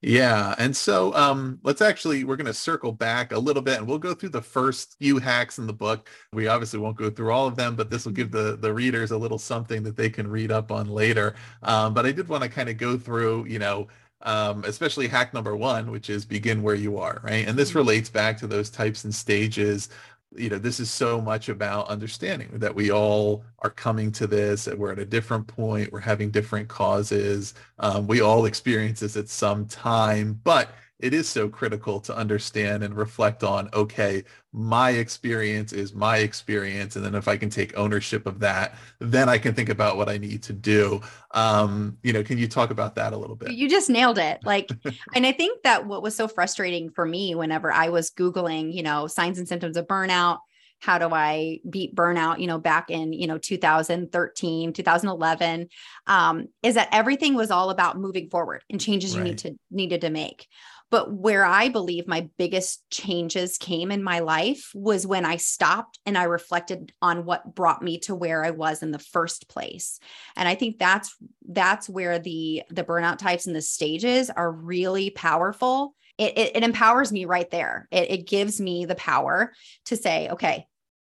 yeah 0.00 0.54
and 0.58 0.76
so 0.76 1.14
um 1.14 1.58
let's 1.62 1.80
actually 1.80 2.24
we're 2.24 2.36
going 2.36 2.46
to 2.46 2.54
circle 2.54 2.92
back 2.92 3.32
a 3.32 3.38
little 3.38 3.62
bit 3.62 3.78
and 3.78 3.86
we'll 3.86 3.98
go 3.98 4.14
through 4.14 4.28
the 4.28 4.42
first 4.42 4.96
few 4.98 5.18
hacks 5.18 5.58
in 5.58 5.66
the 5.66 5.72
book 5.72 6.08
we 6.32 6.48
obviously 6.48 6.78
won't 6.78 6.96
go 6.96 7.10
through 7.10 7.30
all 7.30 7.46
of 7.46 7.56
them 7.56 7.74
but 7.76 7.90
this 7.90 8.04
will 8.04 8.12
give 8.12 8.30
the 8.30 8.56
the 8.60 8.72
readers 8.72 9.10
a 9.10 9.18
little 9.18 9.38
something 9.38 9.82
that 9.82 9.96
they 9.96 10.10
can 10.10 10.28
read 10.28 10.50
up 10.50 10.70
on 10.72 10.88
later 10.88 11.34
um 11.62 11.94
but 11.94 12.06
i 12.06 12.12
did 12.12 12.28
want 12.28 12.42
to 12.42 12.48
kind 12.48 12.68
of 12.68 12.76
go 12.76 12.96
through 12.96 13.44
you 13.46 13.58
know 13.58 13.86
um, 14.22 14.64
especially 14.64 15.06
hack 15.06 15.32
number 15.32 15.56
one, 15.56 15.90
which 15.90 16.10
is 16.10 16.24
begin 16.24 16.62
where 16.62 16.74
you 16.74 16.98
are, 16.98 17.20
right? 17.22 17.46
And 17.46 17.56
this 17.56 17.70
mm-hmm. 17.70 17.78
relates 17.78 18.10
back 18.10 18.36
to 18.38 18.46
those 18.46 18.70
types 18.70 19.04
and 19.04 19.14
stages 19.14 19.90
you 20.36 20.48
know 20.48 20.58
this 20.58 20.78
is 20.78 20.90
so 20.90 21.20
much 21.20 21.48
about 21.48 21.88
understanding 21.88 22.48
that 22.52 22.74
we 22.74 22.90
all 22.90 23.44
are 23.60 23.70
coming 23.70 24.12
to 24.12 24.26
this 24.26 24.66
that 24.66 24.78
we're 24.78 24.92
at 24.92 24.98
a 24.98 25.04
different 25.04 25.46
point 25.46 25.92
we're 25.92 26.00
having 26.00 26.30
different 26.30 26.68
causes. 26.68 27.54
Um, 27.78 28.06
we 28.06 28.20
all 28.20 28.44
experience 28.44 29.00
this 29.00 29.16
at 29.16 29.28
some 29.28 29.66
time 29.66 30.40
but 30.44 30.70
it 30.98 31.14
is 31.14 31.28
so 31.28 31.48
critical 31.48 32.00
to 32.00 32.16
understand 32.16 32.82
and 32.82 32.96
reflect 32.96 33.44
on 33.44 33.68
okay 33.72 34.24
my 34.52 34.90
experience 34.90 35.72
is 35.72 35.94
my 35.94 36.18
experience 36.18 36.96
and 36.96 37.04
then 37.04 37.14
if 37.14 37.28
i 37.28 37.36
can 37.36 37.50
take 37.50 37.76
ownership 37.76 38.26
of 38.26 38.40
that 38.40 38.74
then 38.98 39.28
i 39.28 39.38
can 39.38 39.54
think 39.54 39.68
about 39.68 39.96
what 39.96 40.08
i 40.08 40.18
need 40.18 40.42
to 40.42 40.52
do. 40.52 41.00
Um 41.32 41.98
you 42.02 42.12
know 42.12 42.22
can 42.22 42.38
you 42.38 42.48
talk 42.48 42.70
about 42.70 42.94
that 42.96 43.12
a 43.12 43.16
little 43.16 43.36
bit? 43.36 43.52
You 43.52 43.68
just 43.68 43.90
nailed 43.90 44.18
it. 44.18 44.40
Like 44.44 44.70
and 45.14 45.26
i 45.26 45.32
think 45.32 45.62
that 45.62 45.86
what 45.86 46.02
was 46.02 46.14
so 46.16 46.28
frustrating 46.28 46.90
for 46.90 47.04
me 47.04 47.34
whenever 47.34 47.72
i 47.72 47.88
was 47.88 48.10
googling 48.10 48.72
you 48.72 48.82
know 48.82 49.06
signs 49.06 49.38
and 49.38 49.48
symptoms 49.48 49.76
of 49.76 49.86
burnout 49.86 50.38
how 50.80 50.98
do 50.98 51.08
i 51.12 51.58
beat 51.68 51.94
burnout 51.94 52.38
you 52.40 52.46
know 52.46 52.58
back 52.58 52.90
in 52.90 53.12
you 53.12 53.26
know 53.26 53.38
2013 53.38 54.72
2011 54.72 55.68
um, 56.06 56.46
is 56.62 56.74
that 56.74 56.88
everything 56.92 57.34
was 57.34 57.50
all 57.50 57.70
about 57.70 57.98
moving 57.98 58.28
forward 58.30 58.62
and 58.70 58.80
changes 58.80 59.16
right. 59.16 59.18
you 59.18 59.30
need 59.30 59.38
to 59.38 59.54
needed 59.70 60.00
to 60.00 60.10
make 60.10 60.46
but 60.90 61.12
where 61.12 61.44
I 61.44 61.68
believe 61.68 62.08
my 62.08 62.28
biggest 62.38 62.88
changes 62.90 63.58
came 63.58 63.90
in 63.90 64.02
my 64.02 64.20
life 64.20 64.70
was 64.74 65.06
when 65.06 65.24
I 65.24 65.36
stopped 65.36 65.98
and 66.06 66.16
I 66.16 66.24
reflected 66.24 66.92
on 67.02 67.24
what 67.24 67.54
brought 67.54 67.82
me 67.82 67.98
to 68.00 68.14
where 68.14 68.44
I 68.44 68.50
was 68.50 68.82
in 68.82 68.90
the 68.90 68.98
first 68.98 69.48
place. 69.48 70.00
And 70.36 70.48
I 70.48 70.54
think 70.54 70.78
that's 70.78 71.14
that's 71.48 71.88
where 71.88 72.18
the 72.18 72.62
the 72.70 72.84
burnout 72.84 73.18
types 73.18 73.46
and 73.46 73.54
the 73.54 73.62
stages 73.62 74.30
are 74.30 74.50
really 74.50 75.10
powerful. 75.10 75.94
It, 76.16 76.36
it, 76.36 76.56
it 76.56 76.64
empowers 76.64 77.12
me 77.12 77.26
right 77.26 77.50
there. 77.50 77.86
It, 77.90 78.10
it 78.10 78.28
gives 78.28 78.60
me 78.60 78.84
the 78.86 78.96
power 78.96 79.52
to 79.86 79.96
say, 79.96 80.28
okay, 80.30 80.66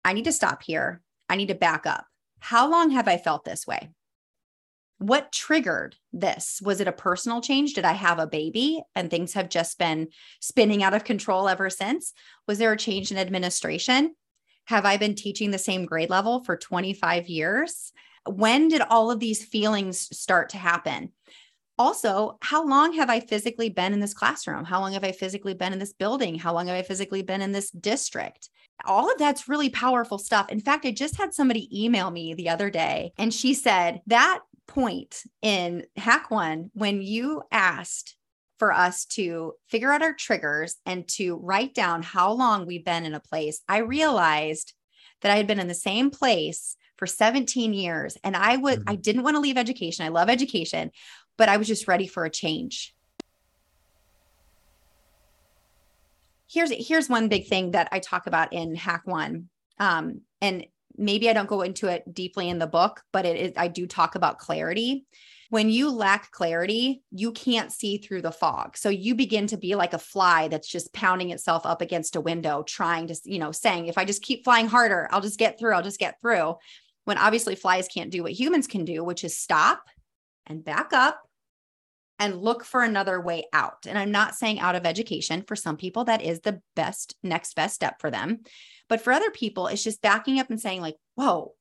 I 0.05 0.13
need 0.13 0.25
to 0.25 0.33
stop 0.33 0.63
here. 0.63 1.01
I 1.29 1.37
need 1.37 1.49
to 1.49 1.55
back 1.55 1.87
up. 1.87 2.05
How 2.41 2.71
long 2.71 2.91
have 2.91 3.07
I 3.07 3.17
felt 3.19 3.45
this 3.45 3.67
way? 3.67 3.91
What 5.01 5.33
triggered 5.33 5.97
this? 6.13 6.61
Was 6.63 6.81
it 6.81 6.87
a 6.87 6.93
personal 6.93 7.41
change? 7.41 7.73
Did 7.73 7.87
I 7.87 7.95
have 7.95 8.19
a 8.19 8.27
baby 8.27 8.83
and 8.95 9.11
things 9.11 9.33
have 9.33 9.49
just 9.49 9.79
been 9.79 10.09
spinning 10.41 10.83
out 10.83 10.93
of 10.93 11.05
control 11.05 11.49
ever 11.49 11.71
since? 11.71 12.13
Was 12.47 12.59
there 12.59 12.73
a 12.73 12.77
change 12.77 13.11
in 13.11 13.17
administration? 13.17 14.15
Have 14.67 14.85
I 14.85 14.99
been 14.99 15.15
teaching 15.15 15.51
the 15.51 15.59
same 15.59 15.87
grade 15.87 16.11
level 16.11 16.45
for 16.45 16.55
25 16.55 17.29
years? 17.29 17.93
When 18.29 18.69
did 18.69 18.83
all 18.83 19.11
of 19.11 19.21
these 19.21 19.43
feelings 19.43 20.15
start 20.15 20.51
to 20.51 20.59
happen? 20.59 21.13
Also, 21.79 22.37
how 22.43 22.67
long 22.67 22.93
have 22.93 23.09
I 23.09 23.21
physically 23.21 23.71
been 23.71 23.95
in 23.95 24.01
this 24.01 24.13
classroom? 24.13 24.67
How 24.67 24.81
long 24.81 24.93
have 24.93 25.03
I 25.03 25.13
physically 25.13 25.55
been 25.55 25.73
in 25.73 25.79
this 25.79 25.95
building? 25.95 26.39
How 26.39 26.53
long 26.53 26.67
have 26.67 26.77
I 26.77 26.83
physically 26.83 27.23
been 27.23 27.41
in 27.41 27.53
this 27.53 27.71
district? 27.71 28.51
all 28.85 29.11
of 29.11 29.19
that's 29.19 29.49
really 29.49 29.71
powerful 29.71 30.19
stuff. 30.19 30.49
In 30.49 30.61
fact, 30.61 30.85
I 30.85 30.91
just 30.91 31.17
had 31.17 31.35
somebody 31.35 31.69
email 31.85 32.11
me 32.11 32.35
the 32.35 32.49
other 32.49 32.71
day 32.71 33.13
and 33.19 33.33
she 33.33 33.55
said 33.55 34.01
that 34.07 34.41
point 34.71 35.25
in 35.43 35.85
hack 35.97 36.31
one 36.31 36.71
when 36.75 37.03
you 37.03 37.43
asked 37.51 38.17
for 38.59 38.73
us 38.73 39.05
to 39.07 39.55
figure 39.69 39.93
out 39.93 40.03
our 40.03 40.13
triggers 40.13 40.77
and 40.87 41.09
to 41.09 41.37
write 41.37 41.75
down 41.75 42.03
how 42.03 42.31
long 42.33 42.67
we've 42.67 42.85
been 42.85 43.05
in 43.05 43.15
a 43.15 43.21
place, 43.21 43.63
I 43.69 43.79
realized 43.79 44.75
that 45.23 45.33
I 45.33 45.37
had 45.37 45.47
been 45.47 45.59
in 45.59 45.67
the 45.67 45.75
same 45.75 46.11
place 46.11 46.77
for 46.97 47.07
17 47.07 47.73
years 47.73 48.17
and 48.23 48.37
I 48.37 48.57
would 48.57 48.81
I 48.87 48.93
mm-hmm. 48.93 49.01
didn't 49.01 49.23
want 49.23 49.37
to 49.37 49.41
leave 49.41 49.57
education. 49.57 50.05
I 50.05 50.11
love 50.11 50.29
education, 50.29 50.93
but 51.37 51.49
I 51.49 51.57
was 51.57 51.67
just 51.67 51.89
ready 51.89 52.07
for 52.07 52.25
a 52.25 52.31
change. 52.31 52.95
Here's 56.49 56.71
here's 56.71 57.09
one 57.09 57.29
big 57.29 57.47
thing 57.47 57.73
that 57.73 57.89
I 57.91 57.99
talk 57.99 58.27
about 58.27 58.53
in 58.53 58.75
hack 58.75 59.03
1. 59.05 59.49
Um, 59.79 60.21
and 60.41 60.67
maybe 61.01 61.29
I 61.29 61.33
don't 61.33 61.49
go 61.49 61.63
into 61.63 61.89
it 61.89 62.05
deeply 62.13 62.49
in 62.49 62.59
the 62.59 62.67
book, 62.67 63.03
but 63.13 63.27
it 63.27 63.37
is 63.37 63.53
I 63.57 63.69
do 63.69 63.87
talk 63.87 64.15
about 64.15 64.39
clarity. 64.39 65.07
When 65.49 65.69
you 65.69 65.91
lack 65.91 66.31
clarity, 66.31 67.03
you 67.11 67.33
can't 67.33 67.73
see 67.73 67.99
through 67.99 68.23
the 68.23 68.31
fog. 68.31 68.77
So 68.77 68.89
you 68.89 69.17
begin 69.17 69.49
to 69.49 69.57
be 69.57 69.75
like 69.75 69.95
a 69.95 69.99
fly 69.99 70.47
that's 70.47 70.69
just 70.69 70.93
pounding 70.93 71.31
itself 71.31 71.67
up 71.67 71.81
against 71.81 72.15
a 72.15 72.21
window, 72.21 72.63
trying 72.63 73.09
to, 73.09 73.17
you 73.25 73.41
know, 73.41 73.51
saying, 73.51 73.87
if 73.87 73.99
I 73.99 74.05
just 74.05 74.23
keep 74.23 74.45
flying 74.45 74.69
harder, 74.69 75.09
I'll 75.11 75.21
just 75.21 75.41
get 75.41 75.59
through, 75.59 75.75
I'll 75.75 75.83
just 75.83 75.99
get 75.99 76.21
through. 76.21 76.55
When 77.05 77.19
obviously 77.19 77.57
flies 77.57 77.89
can't 77.89 78.13
do 78.13 78.23
what 78.23 78.33
humans 78.33 78.69
can 78.69 78.85
do, 78.85 79.03
which 79.03 79.25
is 79.25 79.37
stop 79.37 79.83
and 80.47 80.65
back 80.65 80.93
up 80.93 81.21
and 82.21 82.41
look 82.41 82.65
for 82.65 82.83
another 82.83 83.21
way 83.21 83.45
out. 83.53 83.87
And 83.87 83.99
I'm 83.99 84.13
not 84.13 84.37
saying 84.37 84.61
out 84.61 84.77
of 84.77 84.85
education. 84.85 85.43
For 85.43 85.57
some 85.57 85.79
people, 85.79 86.05
that 86.05 86.23
is 86.23 86.41
the 86.41 86.61
best, 86.77 87.17
next 87.23 87.55
best 87.57 87.75
step 87.75 87.99
for 87.99 88.11
them. 88.11 88.41
But 88.89 89.01
for 89.01 89.13
other 89.13 89.31
people, 89.31 89.67
it's 89.67 89.83
just 89.83 90.03
backing 90.03 90.39
up 90.39 90.51
and 90.51 90.61
saying, 90.61 90.83
like, 90.83 90.97
whoa, 91.15 91.55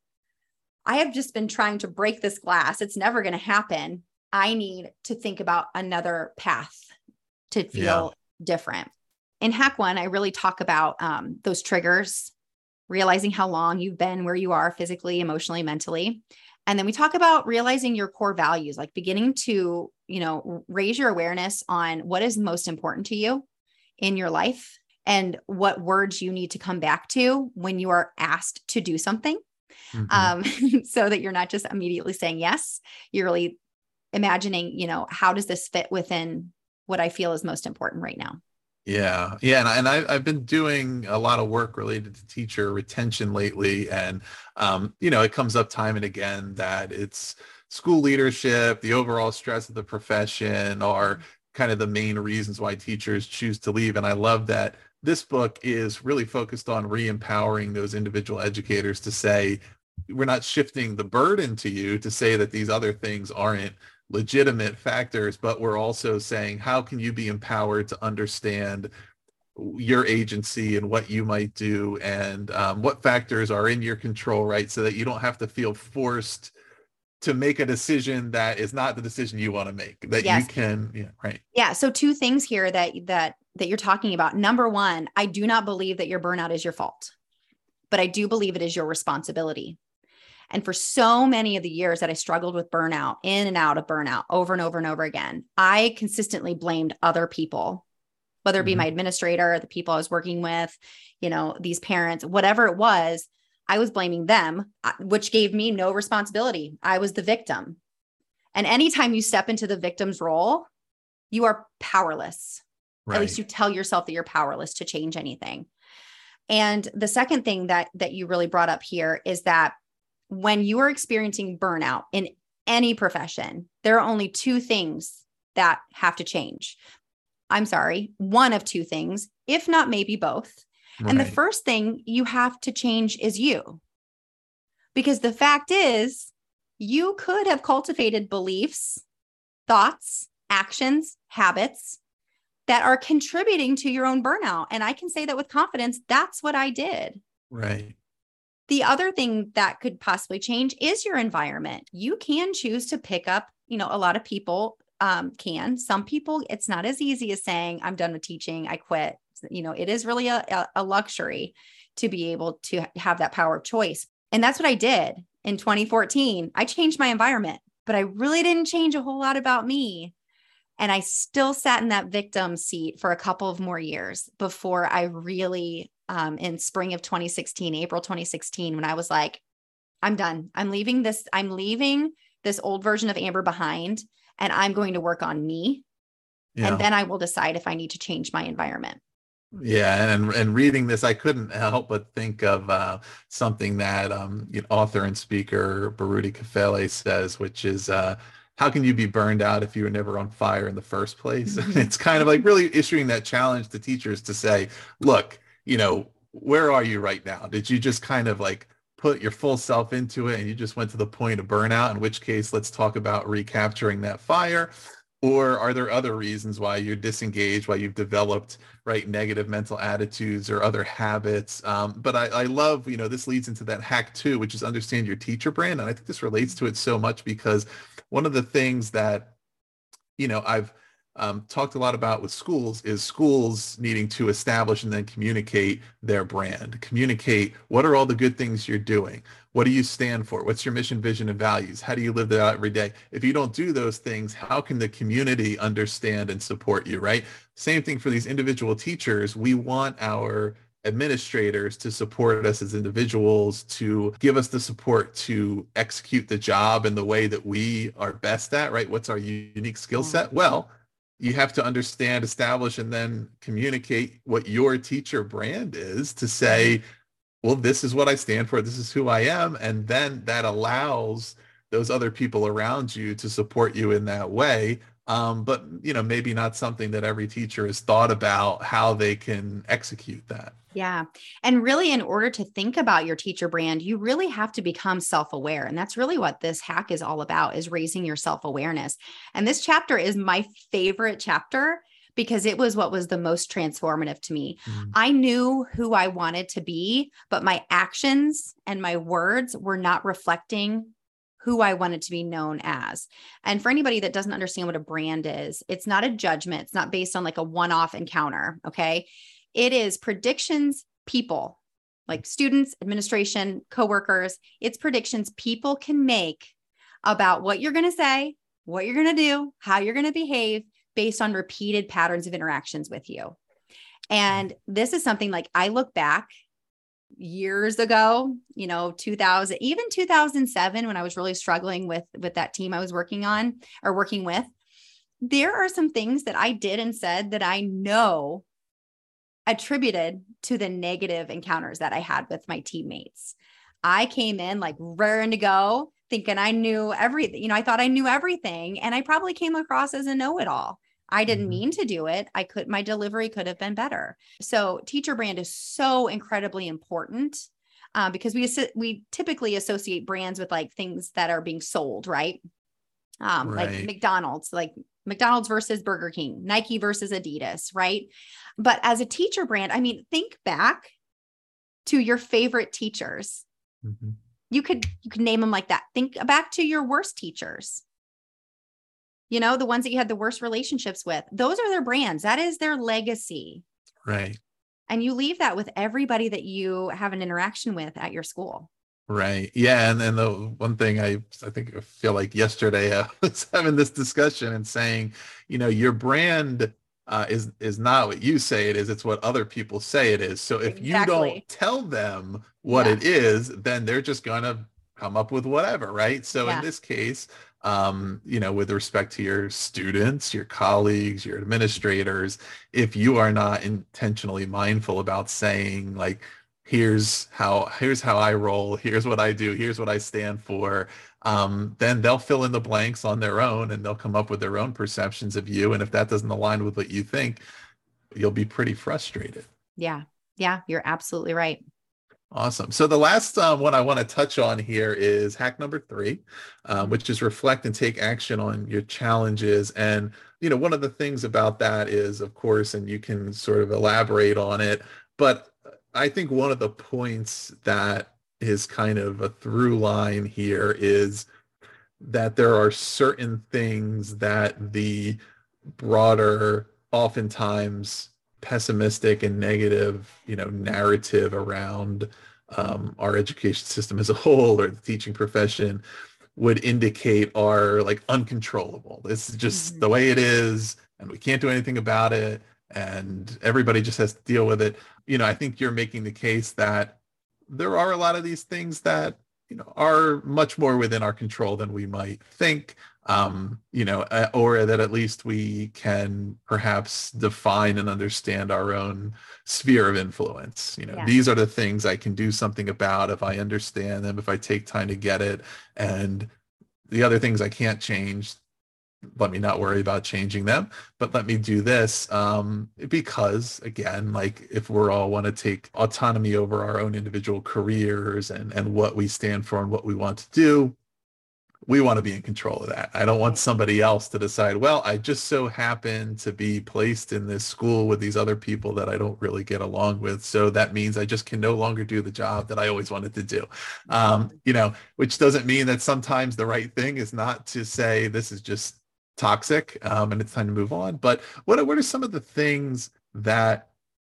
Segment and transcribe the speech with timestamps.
[0.85, 2.81] I have just been trying to break this glass.
[2.81, 4.03] It's never going to happen.
[4.33, 6.77] I need to think about another path
[7.51, 8.45] to feel yeah.
[8.45, 8.89] different.
[9.39, 12.33] In Hack One, I really talk about um, those triggers,
[12.89, 16.21] realizing how long you've been where you are physically, emotionally, mentally.
[16.67, 20.97] And then we talk about realizing your core values, like beginning to, you know, raise
[20.97, 23.45] your awareness on what is most important to you
[23.97, 28.11] in your life and what words you need to come back to when you are
[28.17, 29.37] asked to do something.
[29.93, 30.05] Mm-hmm.
[30.69, 33.57] Um, so that you're not just immediately saying yes, you're really
[34.13, 36.51] imagining, you know, how does this fit within
[36.87, 38.39] what I feel is most important right now?
[38.85, 42.25] Yeah, yeah, and, I, and I, have been doing a lot of work related to
[42.25, 44.23] teacher retention lately, and
[44.55, 47.35] um, you know, it comes up time and again that it's
[47.69, 51.19] school leadership, the overall stress of the profession, are
[51.53, 53.95] kind of the main reasons why teachers choose to leave.
[53.95, 59.11] And I love that this book is really focused on re-empowering those individual educators to
[59.11, 59.59] say
[60.09, 63.73] we're not shifting the burden to you to say that these other things aren't
[64.09, 68.89] legitimate factors, but we're also saying, how can you be empowered to understand
[69.75, 74.45] your agency and what you might do and um, what factors are in your control,
[74.45, 74.71] right?
[74.71, 76.51] So that you don't have to feel forced
[77.21, 80.41] to make a decision that is not the decision you want to make that yes.
[80.41, 84.35] you can yeah right yeah so two things here that that that you're talking about
[84.35, 87.11] number one i do not believe that your burnout is your fault
[87.89, 89.77] but i do believe it is your responsibility
[90.51, 93.77] and for so many of the years that I struggled with burnout, in and out
[93.77, 97.85] of burnout over and over and over again, I consistently blamed other people,
[98.43, 98.79] whether it be mm-hmm.
[98.79, 100.75] my administrator, the people I was working with,
[101.21, 103.27] you know, these parents, whatever it was,
[103.69, 106.77] I was blaming them, uh, which gave me no responsibility.
[106.81, 107.77] I was the victim.
[108.55, 110.65] And anytime you step into the victim's role,
[111.29, 112.63] you are powerless.
[113.05, 113.15] Right.
[113.15, 115.67] At least you tell yourself that you're powerless to change anything.
[116.49, 119.73] And the second thing that that you really brought up here is that
[120.29, 122.29] when you are experiencing burnout in
[122.65, 126.77] any profession, there are only two things that have to change.
[127.51, 130.65] I'm sorry, one of two things, if not maybe both.
[131.01, 131.09] Right.
[131.09, 133.79] And the first thing you have to change is you.
[134.93, 136.31] Because the fact is,
[136.77, 139.03] you could have cultivated beliefs,
[139.67, 141.99] thoughts, actions, habits
[142.67, 144.67] that are contributing to your own burnout.
[144.71, 147.19] And I can say that with confidence, that's what I did.
[147.49, 147.95] Right.
[148.67, 151.89] The other thing that could possibly change is your environment.
[151.91, 155.77] You can choose to pick up, you know, a lot of people um, can.
[155.77, 159.17] Some people, it's not as easy as saying, I'm done with teaching, I quit.
[159.49, 161.53] You know, it is really a, a luxury
[161.97, 164.07] to be able to have that power of choice.
[164.31, 166.51] And that's what I did in 2014.
[166.55, 170.13] I changed my environment, but I really didn't change a whole lot about me.
[170.77, 174.85] And I still sat in that victim seat for a couple of more years before
[174.85, 179.41] I really um, in spring of 2016, April 2016, when I was like,
[180.01, 180.49] I'm done.
[180.55, 182.11] I'm leaving this, I'm leaving
[182.43, 184.01] this old version of Amber behind
[184.39, 185.83] and I'm going to work on me.
[186.55, 186.69] Yeah.
[186.69, 188.99] And then I will decide if I need to change my environment.
[189.61, 194.47] Yeah, and and reading this, I couldn't help but think of uh, something that um,
[194.51, 198.15] you know, author and speaker Baruti Kafele says, which is, uh,
[198.59, 201.17] "How can you be burned out if you were never on fire in the first
[201.17, 201.79] place?" Mm-hmm.
[201.79, 206.07] it's kind of like really issuing that challenge to teachers to say, "Look, you know,
[206.31, 207.47] where are you right now?
[207.47, 210.75] Did you just kind of like put your full self into it and you just
[210.75, 211.89] went to the point of burnout?
[211.91, 214.69] In which case, let's talk about recapturing that fire.
[215.21, 220.49] Or are there other reasons why you're disengaged, why you've developed right negative mental attitudes
[220.49, 221.61] or other habits?
[221.65, 224.63] Um, but I, I love, you know, this leads into that hack too, which is
[224.63, 225.81] understand your teacher brand.
[225.81, 227.65] And I think this relates to it so much because
[228.09, 229.35] one of the things that,
[230.17, 230.73] you know, I've
[231.19, 235.81] um, talked a lot about with schools is schools needing to establish and then communicate
[236.01, 236.79] their brand.
[236.81, 239.21] Communicate what are all the good things you're doing?
[239.51, 240.43] What do you stand for?
[240.43, 241.81] What's your mission vision and values?
[241.81, 242.93] How do you live that out every day?
[243.11, 247.25] If you don't do those things how can the community understand and support you right?
[247.55, 249.35] Same thing for these individual teachers.
[249.35, 250.55] We want our
[250.85, 256.85] administrators to support us as individuals to give us the support to execute the job
[256.85, 258.89] in the way that we are best at right?
[258.89, 260.31] What's our unique skill set?
[260.31, 260.69] Well
[261.19, 266.77] you have to understand, establish, and then communicate what your teacher brand is to say,
[266.77, 267.47] mm-hmm.
[267.47, 269.57] well, this is what I stand for, this is who I am.
[269.59, 271.35] And then that allows
[271.71, 274.79] those other people around you to support you in that way.
[275.09, 279.15] Um, but you know, maybe not something that every teacher has thought about how they
[279.15, 280.53] can execute that.
[280.73, 281.05] Yeah.
[281.41, 284.99] And really, in order to think about your teacher brand, you really have to become
[284.99, 285.65] self aware.
[285.65, 288.97] And that's really what this hack is all about is raising your self awareness.
[289.33, 291.81] And this chapter is my favorite chapter
[292.13, 294.59] because it was what was the most transformative to me.
[294.65, 294.91] Mm-hmm.
[294.93, 300.05] I knew who I wanted to be, but my actions and my words were not
[300.05, 300.93] reflecting
[301.43, 303.07] who I wanted to be known as.
[303.43, 306.73] And for anybody that doesn't understand what a brand is, it's not a judgment, it's
[306.73, 308.59] not based on like a one off encounter.
[308.67, 309.07] Okay.
[309.53, 311.59] It is predictions people,
[312.07, 314.37] like students, administration, coworkers.
[314.59, 316.45] It's predictions people can make
[317.03, 320.11] about what you're going to say, what you're going to do, how you're going to
[320.11, 320.63] behave
[320.95, 323.35] based on repeated patterns of interactions with you.
[324.09, 326.29] And this is something like I look back
[327.17, 332.53] years ago, you know, 2000, even 2007 when I was really struggling with with that
[332.53, 334.45] team I was working on or working with,
[335.21, 338.43] there are some things that I did and said that I know
[339.45, 343.35] attributed to the negative encounters that I had with my teammates.
[343.83, 347.41] I came in like raring to go, thinking I knew everything.
[347.41, 350.39] You know, I thought I knew everything, and I probably came across as a know
[350.39, 350.79] it all.
[351.09, 351.49] I didn't mm-hmm.
[351.49, 352.27] mean to do it.
[352.33, 354.17] I could, my delivery could have been better.
[354.41, 357.37] So, teacher brand is so incredibly important
[357.95, 362.41] uh, because we we typically associate brands with like things that are being sold, right?
[363.19, 363.71] Um, right.
[363.71, 364.73] like McDonald's, like
[365.05, 368.03] McDonald's versus Burger King, Nike versus Adidas, right?
[368.57, 370.89] But as a teacher brand, I mean, think back
[371.87, 373.43] to your favorite teachers.
[373.85, 374.11] Mm-hmm.
[374.51, 375.83] You could you could name them like that.
[375.93, 377.83] Think back to your worst teachers.
[379.29, 381.23] You know, the ones that you had the worst relationships with.
[381.31, 382.23] Those are their brands.
[382.23, 383.63] That is their legacy.
[384.05, 384.37] Right.
[384.89, 388.71] And you leave that with everybody that you have an interaction with at your school.
[389.07, 389.51] Right.
[389.55, 389.89] Yeah.
[389.89, 393.75] And then the one thing I I think I feel like yesterday I was having
[393.75, 395.13] this discussion and saying,
[395.47, 396.71] you know, your brand
[397.07, 398.87] uh, is is not what you say it is.
[398.89, 400.39] It's what other people say it is.
[400.39, 400.87] So if exactly.
[400.87, 402.93] you don't tell them what yeah.
[402.93, 404.65] it is, then they're just gonna
[404.95, 406.23] come up with whatever, right?
[406.23, 406.59] So yeah.
[406.59, 407.27] in this case,
[407.61, 412.37] um, you know, with respect to your students, your colleagues, your administrators,
[412.73, 416.21] if you are not intentionally mindful about saying like,
[416.63, 420.87] here's how here's how I roll, here's what I do, here's what I stand for,
[421.23, 424.39] um, then they'll fill in the blanks on their own and they'll come up with
[424.39, 425.73] their own perceptions of you.
[425.73, 427.41] And if that doesn't align with what you think,
[428.15, 429.45] you'll be pretty frustrated.
[429.75, 430.03] Yeah.
[430.37, 430.61] Yeah.
[430.67, 431.63] You're absolutely right.
[432.31, 432.71] Awesome.
[432.71, 436.19] So the last um, one I want to touch on here is hack number three,
[436.65, 439.71] um, which is reflect and take action on your challenges.
[439.71, 443.33] And you know, one of the things about that is, of course, and you can
[443.33, 444.83] sort of elaborate on it,
[445.17, 445.49] but
[445.93, 451.25] I think one of the points that is kind of a through line here is
[451.99, 455.17] that there are certain things that the
[455.77, 458.09] broader oftentimes
[458.41, 462.07] pessimistic and negative you know narrative around
[462.57, 465.81] um, our education system as a whole or the teaching profession
[466.35, 469.01] would indicate are like uncontrollable.
[469.03, 469.81] This is just mm-hmm.
[469.81, 474.13] the way it is and we can't do anything about it and everybody just has
[474.13, 474.75] to deal with it.
[475.05, 476.99] You know i think you're making the case that
[477.49, 479.17] there are a lot of these things that
[479.49, 482.75] you know are much more within our control than we might think
[483.09, 489.13] um, you know or that at least we can perhaps define and understand our own
[489.45, 491.05] sphere of influence you know yeah.
[491.05, 494.37] these are the things i can do something about if i understand them if i
[494.37, 495.41] take time to get it
[495.75, 496.29] and
[496.89, 498.35] the other things i can't change
[499.17, 500.69] let me not worry about changing them
[500.99, 505.69] but let me do this um, because again like if we're all want to take
[505.73, 509.95] autonomy over our own individual careers and and what we stand for and what we
[509.95, 510.75] want to do
[511.69, 512.89] we want to be in control of that.
[512.95, 517.13] I don't want somebody else to decide well i just so happen to be placed
[517.13, 520.23] in this school with these other people that i don't really get along with.
[520.23, 523.13] So that means i just can no longer do the job that i always wanted
[523.13, 523.47] to do.
[523.89, 528.07] Um, you know which doesn't mean that sometimes the right thing is not to say
[528.07, 528.79] this is just
[529.19, 530.95] toxic um, and it's time to move on.
[530.95, 533.69] But what, what are some of the things that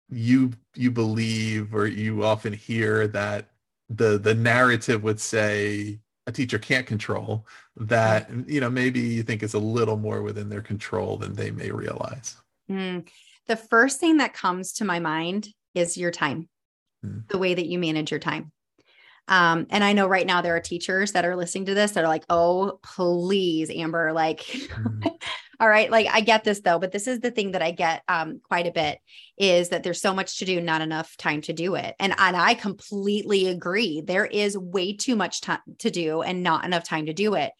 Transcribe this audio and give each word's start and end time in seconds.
you 0.09 0.51
you 0.75 0.91
believe 0.91 1.73
or 1.73 1.87
you 1.87 2.23
often 2.23 2.53
hear 2.53 3.07
that 3.07 3.49
the 3.89 4.17
the 4.17 4.35
narrative 4.35 5.03
would 5.03 5.19
say 5.19 5.99
a 6.27 6.31
teacher 6.31 6.57
can't 6.57 6.87
control 6.87 7.45
that 7.75 8.29
you 8.47 8.59
know 8.59 8.69
maybe 8.69 8.99
you 8.99 9.23
think 9.23 9.43
is 9.43 9.53
a 9.53 9.59
little 9.59 9.97
more 9.97 10.21
within 10.21 10.49
their 10.49 10.61
control 10.61 11.17
than 11.17 11.33
they 11.33 11.51
may 11.51 11.71
realize 11.71 12.37
mm. 12.69 13.07
the 13.47 13.55
first 13.55 13.99
thing 13.99 14.17
that 14.17 14.33
comes 14.33 14.73
to 14.73 14.85
my 14.85 14.99
mind 14.99 15.47
is 15.73 15.97
your 15.97 16.11
time 16.11 16.49
mm. 17.05 17.27
the 17.29 17.37
way 17.37 17.53
that 17.53 17.67
you 17.67 17.77
manage 17.77 18.11
your 18.11 18.19
time 18.19 18.51
um, 19.27 19.65
and 19.71 19.83
I 19.83 19.93
know 19.93 20.07
right 20.07 20.25
now 20.25 20.41
there 20.41 20.55
are 20.55 20.61
teachers 20.61 21.13
that 21.13 21.25
are 21.25 21.35
listening 21.35 21.65
to 21.65 21.73
this 21.73 21.91
that 21.91 22.03
are 22.03 22.07
like, 22.07 22.25
oh, 22.29 22.79
please, 22.83 23.71
Amber, 23.71 24.13
like, 24.13 24.41
mm-hmm. 24.41 25.07
all 25.59 25.69
right, 25.69 25.89
like 25.89 26.07
I 26.11 26.21
get 26.21 26.43
this 26.43 26.61
though, 26.61 26.79
but 26.79 26.91
this 26.91 27.07
is 27.07 27.19
the 27.19 27.31
thing 27.31 27.51
that 27.51 27.61
I 27.61 27.71
get 27.71 28.03
um, 28.07 28.39
quite 28.43 28.67
a 28.67 28.71
bit 28.71 28.99
is 29.37 29.69
that 29.69 29.83
there's 29.83 30.01
so 30.01 30.13
much 30.13 30.39
to 30.39 30.45
do, 30.45 30.61
not 30.61 30.81
enough 30.81 31.17
time 31.17 31.41
to 31.41 31.53
do 31.53 31.75
it. 31.75 31.95
And, 31.99 32.13
and 32.17 32.35
I 32.35 32.53
completely 32.53 33.47
agree. 33.47 34.01
There 34.01 34.25
is 34.25 34.57
way 34.57 34.93
too 34.93 35.15
much 35.15 35.41
time 35.41 35.59
to 35.79 35.89
do 35.89 36.21
and 36.21 36.43
not 36.43 36.65
enough 36.65 36.83
time 36.83 37.05
to 37.07 37.13
do 37.13 37.35
it. 37.35 37.51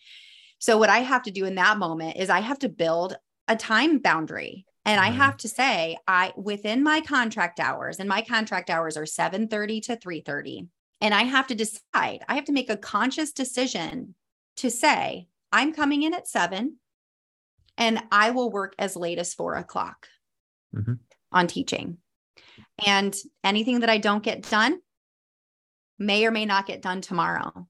So 0.59 0.77
what 0.77 0.89
I 0.89 0.99
have 0.99 1.23
to 1.23 1.31
do 1.31 1.45
in 1.45 1.55
that 1.55 1.77
moment 1.77 2.17
is 2.17 2.29
I 2.29 2.39
have 2.39 2.59
to 2.59 2.69
build 2.69 3.15
a 3.47 3.55
time 3.55 3.99
boundary 3.99 4.65
and 4.85 4.99
I 4.99 5.09
have 5.09 5.37
to 5.37 5.47
say, 5.47 5.97
I 6.07 6.31
within 6.37 6.83
my 6.83 7.01
contract 7.01 7.59
hours, 7.59 7.99
and 7.99 8.07
my 8.07 8.21
contract 8.21 8.69
hours 8.69 8.97
are 8.97 9.07
7 9.07 9.47
30 9.47 9.81
to 9.81 9.95
3 9.95 10.21
30 10.21 10.67
and 11.01 11.13
I 11.13 11.23
have 11.23 11.47
to 11.47 11.55
decide, 11.55 12.23
I 12.27 12.35
have 12.35 12.45
to 12.45 12.51
make 12.51 12.69
a 12.69 12.77
conscious 12.77 13.31
decision 13.31 14.15
to 14.57 14.71
say, 14.71 15.27
I'm 15.51 15.73
coming 15.73 16.03
in 16.03 16.13
at 16.13 16.27
seven 16.27 16.77
and 17.77 18.01
I 18.11 18.31
will 18.31 18.51
work 18.51 18.75
as 18.79 18.95
late 18.95 19.19
as 19.19 19.33
four 19.33 19.55
o'clock 19.55 20.07
mm-hmm. 20.75 20.93
on 21.31 21.47
teaching. 21.47 21.97
And 22.85 23.15
anything 23.43 23.81
that 23.81 23.89
I 23.89 23.97
don't 23.97 24.23
get 24.23 24.49
done 24.49 24.79
may 25.97 26.25
or 26.25 26.31
may 26.31 26.45
not 26.45 26.67
get 26.67 26.81
done 26.81 27.01
tomorrow. 27.01 27.67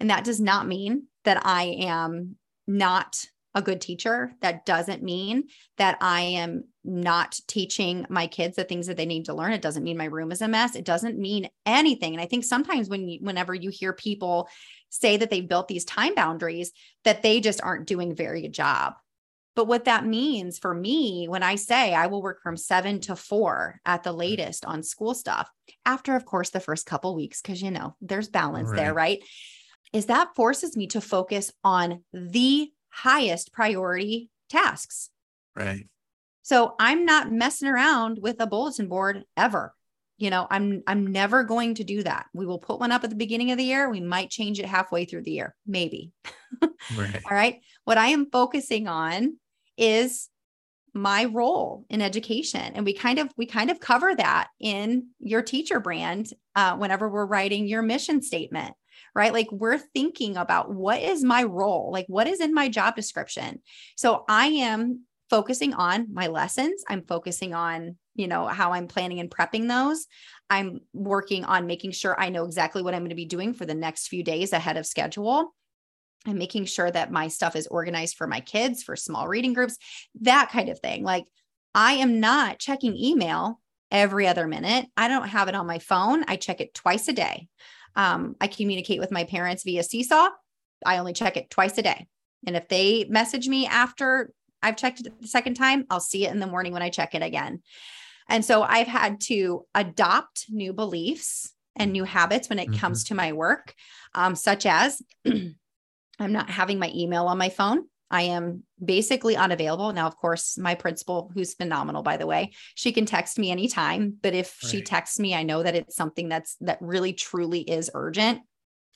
And 0.00 0.10
that 0.10 0.24
does 0.24 0.40
not 0.40 0.66
mean 0.66 1.04
that 1.24 1.44
I 1.44 1.64
am 1.80 2.36
not 2.66 3.24
a 3.54 3.62
good 3.62 3.80
teacher. 3.80 4.32
That 4.40 4.66
doesn't 4.66 5.02
mean 5.02 5.44
that 5.78 5.98
I 6.00 6.20
am 6.20 6.64
not 6.84 7.38
teaching 7.48 8.06
my 8.08 8.26
kids 8.26 8.56
the 8.56 8.64
things 8.64 8.86
that 8.86 8.96
they 8.96 9.06
need 9.06 9.24
to 9.24 9.34
learn. 9.34 9.52
It 9.52 9.62
doesn't 9.62 9.82
mean 9.82 9.96
my 9.96 10.04
room 10.04 10.30
is 10.30 10.42
a 10.42 10.48
mess. 10.48 10.76
It 10.76 10.84
doesn't 10.84 11.18
mean 11.18 11.48
anything. 11.66 12.12
And 12.12 12.20
I 12.20 12.26
think 12.26 12.44
sometimes 12.44 12.88
when 12.88 13.08
you, 13.08 13.18
whenever 13.20 13.54
you 13.54 13.70
hear 13.70 13.92
people 13.92 14.48
say 14.90 15.16
that 15.16 15.30
they've 15.30 15.48
built 15.48 15.68
these 15.68 15.84
time 15.84 16.14
boundaries, 16.14 16.72
that 17.04 17.22
they 17.22 17.40
just 17.40 17.62
aren't 17.62 17.86
doing 17.86 18.12
a 18.12 18.14
very 18.14 18.42
good 18.42 18.54
job. 18.54 18.94
But 19.58 19.66
what 19.66 19.86
that 19.86 20.06
means 20.06 20.56
for 20.56 20.72
me, 20.72 21.26
when 21.26 21.42
I 21.42 21.56
say 21.56 21.92
I 21.92 22.06
will 22.06 22.22
work 22.22 22.40
from 22.44 22.56
seven 22.56 23.00
to 23.00 23.16
four 23.16 23.80
at 23.84 24.04
the 24.04 24.10
mm-hmm. 24.10 24.20
latest 24.20 24.64
on 24.64 24.84
school 24.84 25.14
stuff, 25.16 25.50
after, 25.84 26.14
of 26.14 26.24
course, 26.24 26.50
the 26.50 26.60
first 26.60 26.86
couple 26.86 27.12
weeks, 27.16 27.42
because 27.42 27.60
you 27.60 27.72
know 27.72 27.96
there's 28.00 28.28
balance 28.28 28.68
right. 28.68 28.76
there, 28.76 28.94
right? 28.94 29.18
Is 29.92 30.06
that 30.06 30.36
forces 30.36 30.76
me 30.76 30.86
to 30.86 31.00
focus 31.00 31.50
on 31.64 32.04
the 32.12 32.70
highest 32.88 33.52
priority 33.52 34.30
tasks. 34.48 35.10
Right. 35.56 35.88
So 36.42 36.76
I'm 36.78 37.04
not 37.04 37.32
messing 37.32 37.66
around 37.66 38.20
with 38.22 38.40
a 38.40 38.46
bulletin 38.46 38.86
board 38.86 39.24
ever. 39.36 39.74
You 40.18 40.30
know, 40.30 40.46
I'm 40.48 40.84
I'm 40.86 41.08
never 41.08 41.42
going 41.42 41.74
to 41.74 41.84
do 41.84 42.04
that. 42.04 42.26
We 42.32 42.46
will 42.46 42.60
put 42.60 42.78
one 42.78 42.92
up 42.92 43.02
at 43.02 43.10
the 43.10 43.16
beginning 43.16 43.50
of 43.50 43.58
the 43.58 43.64
year. 43.64 43.90
We 43.90 44.00
might 44.00 44.30
change 44.30 44.60
it 44.60 44.66
halfway 44.66 45.04
through 45.04 45.22
the 45.22 45.32
year, 45.32 45.56
maybe. 45.66 46.12
Right. 46.96 47.20
All 47.24 47.36
right. 47.36 47.60
What 47.84 47.98
I 47.98 48.08
am 48.08 48.30
focusing 48.30 48.88
on 48.88 49.36
is 49.78 50.28
my 50.94 51.26
role 51.26 51.84
in 51.90 52.02
education 52.02 52.72
and 52.74 52.84
we 52.84 52.92
kind 52.92 53.18
of 53.18 53.30
we 53.36 53.46
kind 53.46 53.70
of 53.70 53.78
cover 53.78 54.14
that 54.14 54.48
in 54.58 55.08
your 55.20 55.42
teacher 55.42 55.78
brand 55.78 56.32
uh, 56.56 56.76
whenever 56.76 57.08
we're 57.08 57.26
writing 57.26 57.68
your 57.68 57.82
mission 57.82 58.20
statement 58.20 58.74
right? 59.14 59.32
Like 59.32 59.50
we're 59.50 59.78
thinking 59.78 60.36
about 60.36 60.72
what 60.72 61.02
is 61.02 61.24
my 61.24 61.42
role? 61.42 61.90
Like 61.92 62.06
what 62.08 62.28
is 62.28 62.40
in 62.40 62.54
my 62.54 62.68
job 62.68 62.94
description? 62.94 63.60
So 63.96 64.24
I 64.28 64.46
am 64.46 65.04
focusing 65.30 65.74
on 65.74 66.12
my 66.12 66.28
lessons. 66.28 66.84
I'm 66.88 67.02
focusing 67.02 67.52
on, 67.54 67.96
you 68.14 68.28
know, 68.28 68.46
how 68.46 68.72
I'm 68.72 68.86
planning 68.86 69.20
and 69.20 69.30
prepping 69.30 69.68
those. 69.68 70.06
I'm 70.48 70.80
working 70.92 71.44
on 71.44 71.66
making 71.66 71.90
sure 71.92 72.18
I 72.18 72.30
know 72.30 72.44
exactly 72.44 72.82
what 72.82 72.94
I'm 72.94 73.00
going 73.00 73.10
to 73.10 73.16
be 73.16 73.26
doing 73.26 73.54
for 73.54 73.66
the 73.66 73.74
next 73.74 74.08
few 74.08 74.22
days 74.22 74.52
ahead 74.52 74.76
of 74.76 74.86
schedule. 74.86 75.54
I'm 76.26 76.38
making 76.38 76.66
sure 76.66 76.90
that 76.90 77.12
my 77.12 77.28
stuff 77.28 77.56
is 77.56 77.66
organized 77.66 78.16
for 78.16 78.26
my 78.26 78.40
kids, 78.40 78.82
for 78.82 78.96
small 78.96 79.28
reading 79.28 79.52
groups, 79.52 79.76
that 80.20 80.50
kind 80.50 80.68
of 80.68 80.80
thing. 80.80 81.04
Like 81.04 81.24
I 81.74 81.94
am 81.94 82.20
not 82.20 82.58
checking 82.58 82.96
email 82.96 83.60
every 83.90 84.26
other 84.26 84.46
minute. 84.46 84.86
I 84.96 85.08
don't 85.08 85.28
have 85.28 85.48
it 85.48 85.54
on 85.54 85.66
my 85.66 85.78
phone. 85.78 86.24
I 86.28 86.36
check 86.36 86.60
it 86.60 86.74
twice 86.74 87.08
a 87.08 87.12
day. 87.12 87.48
Um, 87.96 88.36
I 88.40 88.46
communicate 88.46 89.00
with 89.00 89.10
my 89.10 89.24
parents 89.24 89.64
via 89.64 89.82
Seesaw. 89.82 90.28
I 90.84 90.98
only 90.98 91.12
check 91.12 91.36
it 91.36 91.50
twice 91.50 91.78
a 91.78 91.82
day. 91.82 92.06
And 92.46 92.56
if 92.56 92.68
they 92.68 93.06
message 93.08 93.48
me 93.48 93.66
after 93.66 94.32
I've 94.62 94.76
checked 94.76 95.00
it 95.00 95.20
the 95.20 95.28
second 95.28 95.54
time, 95.54 95.84
I'll 95.90 96.00
see 96.00 96.26
it 96.26 96.32
in 96.32 96.40
the 96.40 96.46
morning 96.46 96.72
when 96.72 96.82
I 96.82 96.90
check 96.90 97.14
it 97.14 97.22
again. 97.22 97.62
And 98.28 98.44
so 98.44 98.62
I've 98.62 98.86
had 98.86 99.20
to 99.22 99.64
adopt 99.74 100.46
new 100.48 100.72
beliefs 100.72 101.52
and 101.76 101.92
new 101.92 102.04
habits 102.04 102.48
when 102.48 102.58
it 102.58 102.68
mm-hmm. 102.68 102.80
comes 102.80 103.04
to 103.04 103.14
my 103.14 103.32
work, 103.32 103.74
um, 104.14 104.34
such 104.34 104.66
as 104.66 105.00
I'm 106.18 106.32
not 106.32 106.50
having 106.50 106.78
my 106.78 106.90
email 106.94 107.26
on 107.26 107.38
my 107.38 107.48
phone. 107.48 107.84
I 108.10 108.22
am 108.22 108.62
basically 108.82 109.36
unavailable. 109.36 109.92
Now, 109.92 110.06
of 110.06 110.16
course, 110.16 110.56
my 110.56 110.74
principal, 110.74 111.30
who's 111.34 111.54
phenomenal, 111.54 112.02
by 112.02 112.16
the 112.16 112.26
way, 112.26 112.52
she 112.74 112.92
can 112.92 113.04
text 113.04 113.38
me 113.38 113.50
anytime. 113.50 114.14
But 114.22 114.34
if 114.34 114.58
right. 114.62 114.70
she 114.70 114.82
texts 114.82 115.18
me, 115.18 115.34
I 115.34 115.42
know 115.42 115.62
that 115.62 115.74
it's 115.74 115.94
something 115.94 116.28
that's 116.28 116.56
that 116.62 116.78
really 116.80 117.12
truly 117.12 117.60
is 117.60 117.90
urgent. 117.92 118.40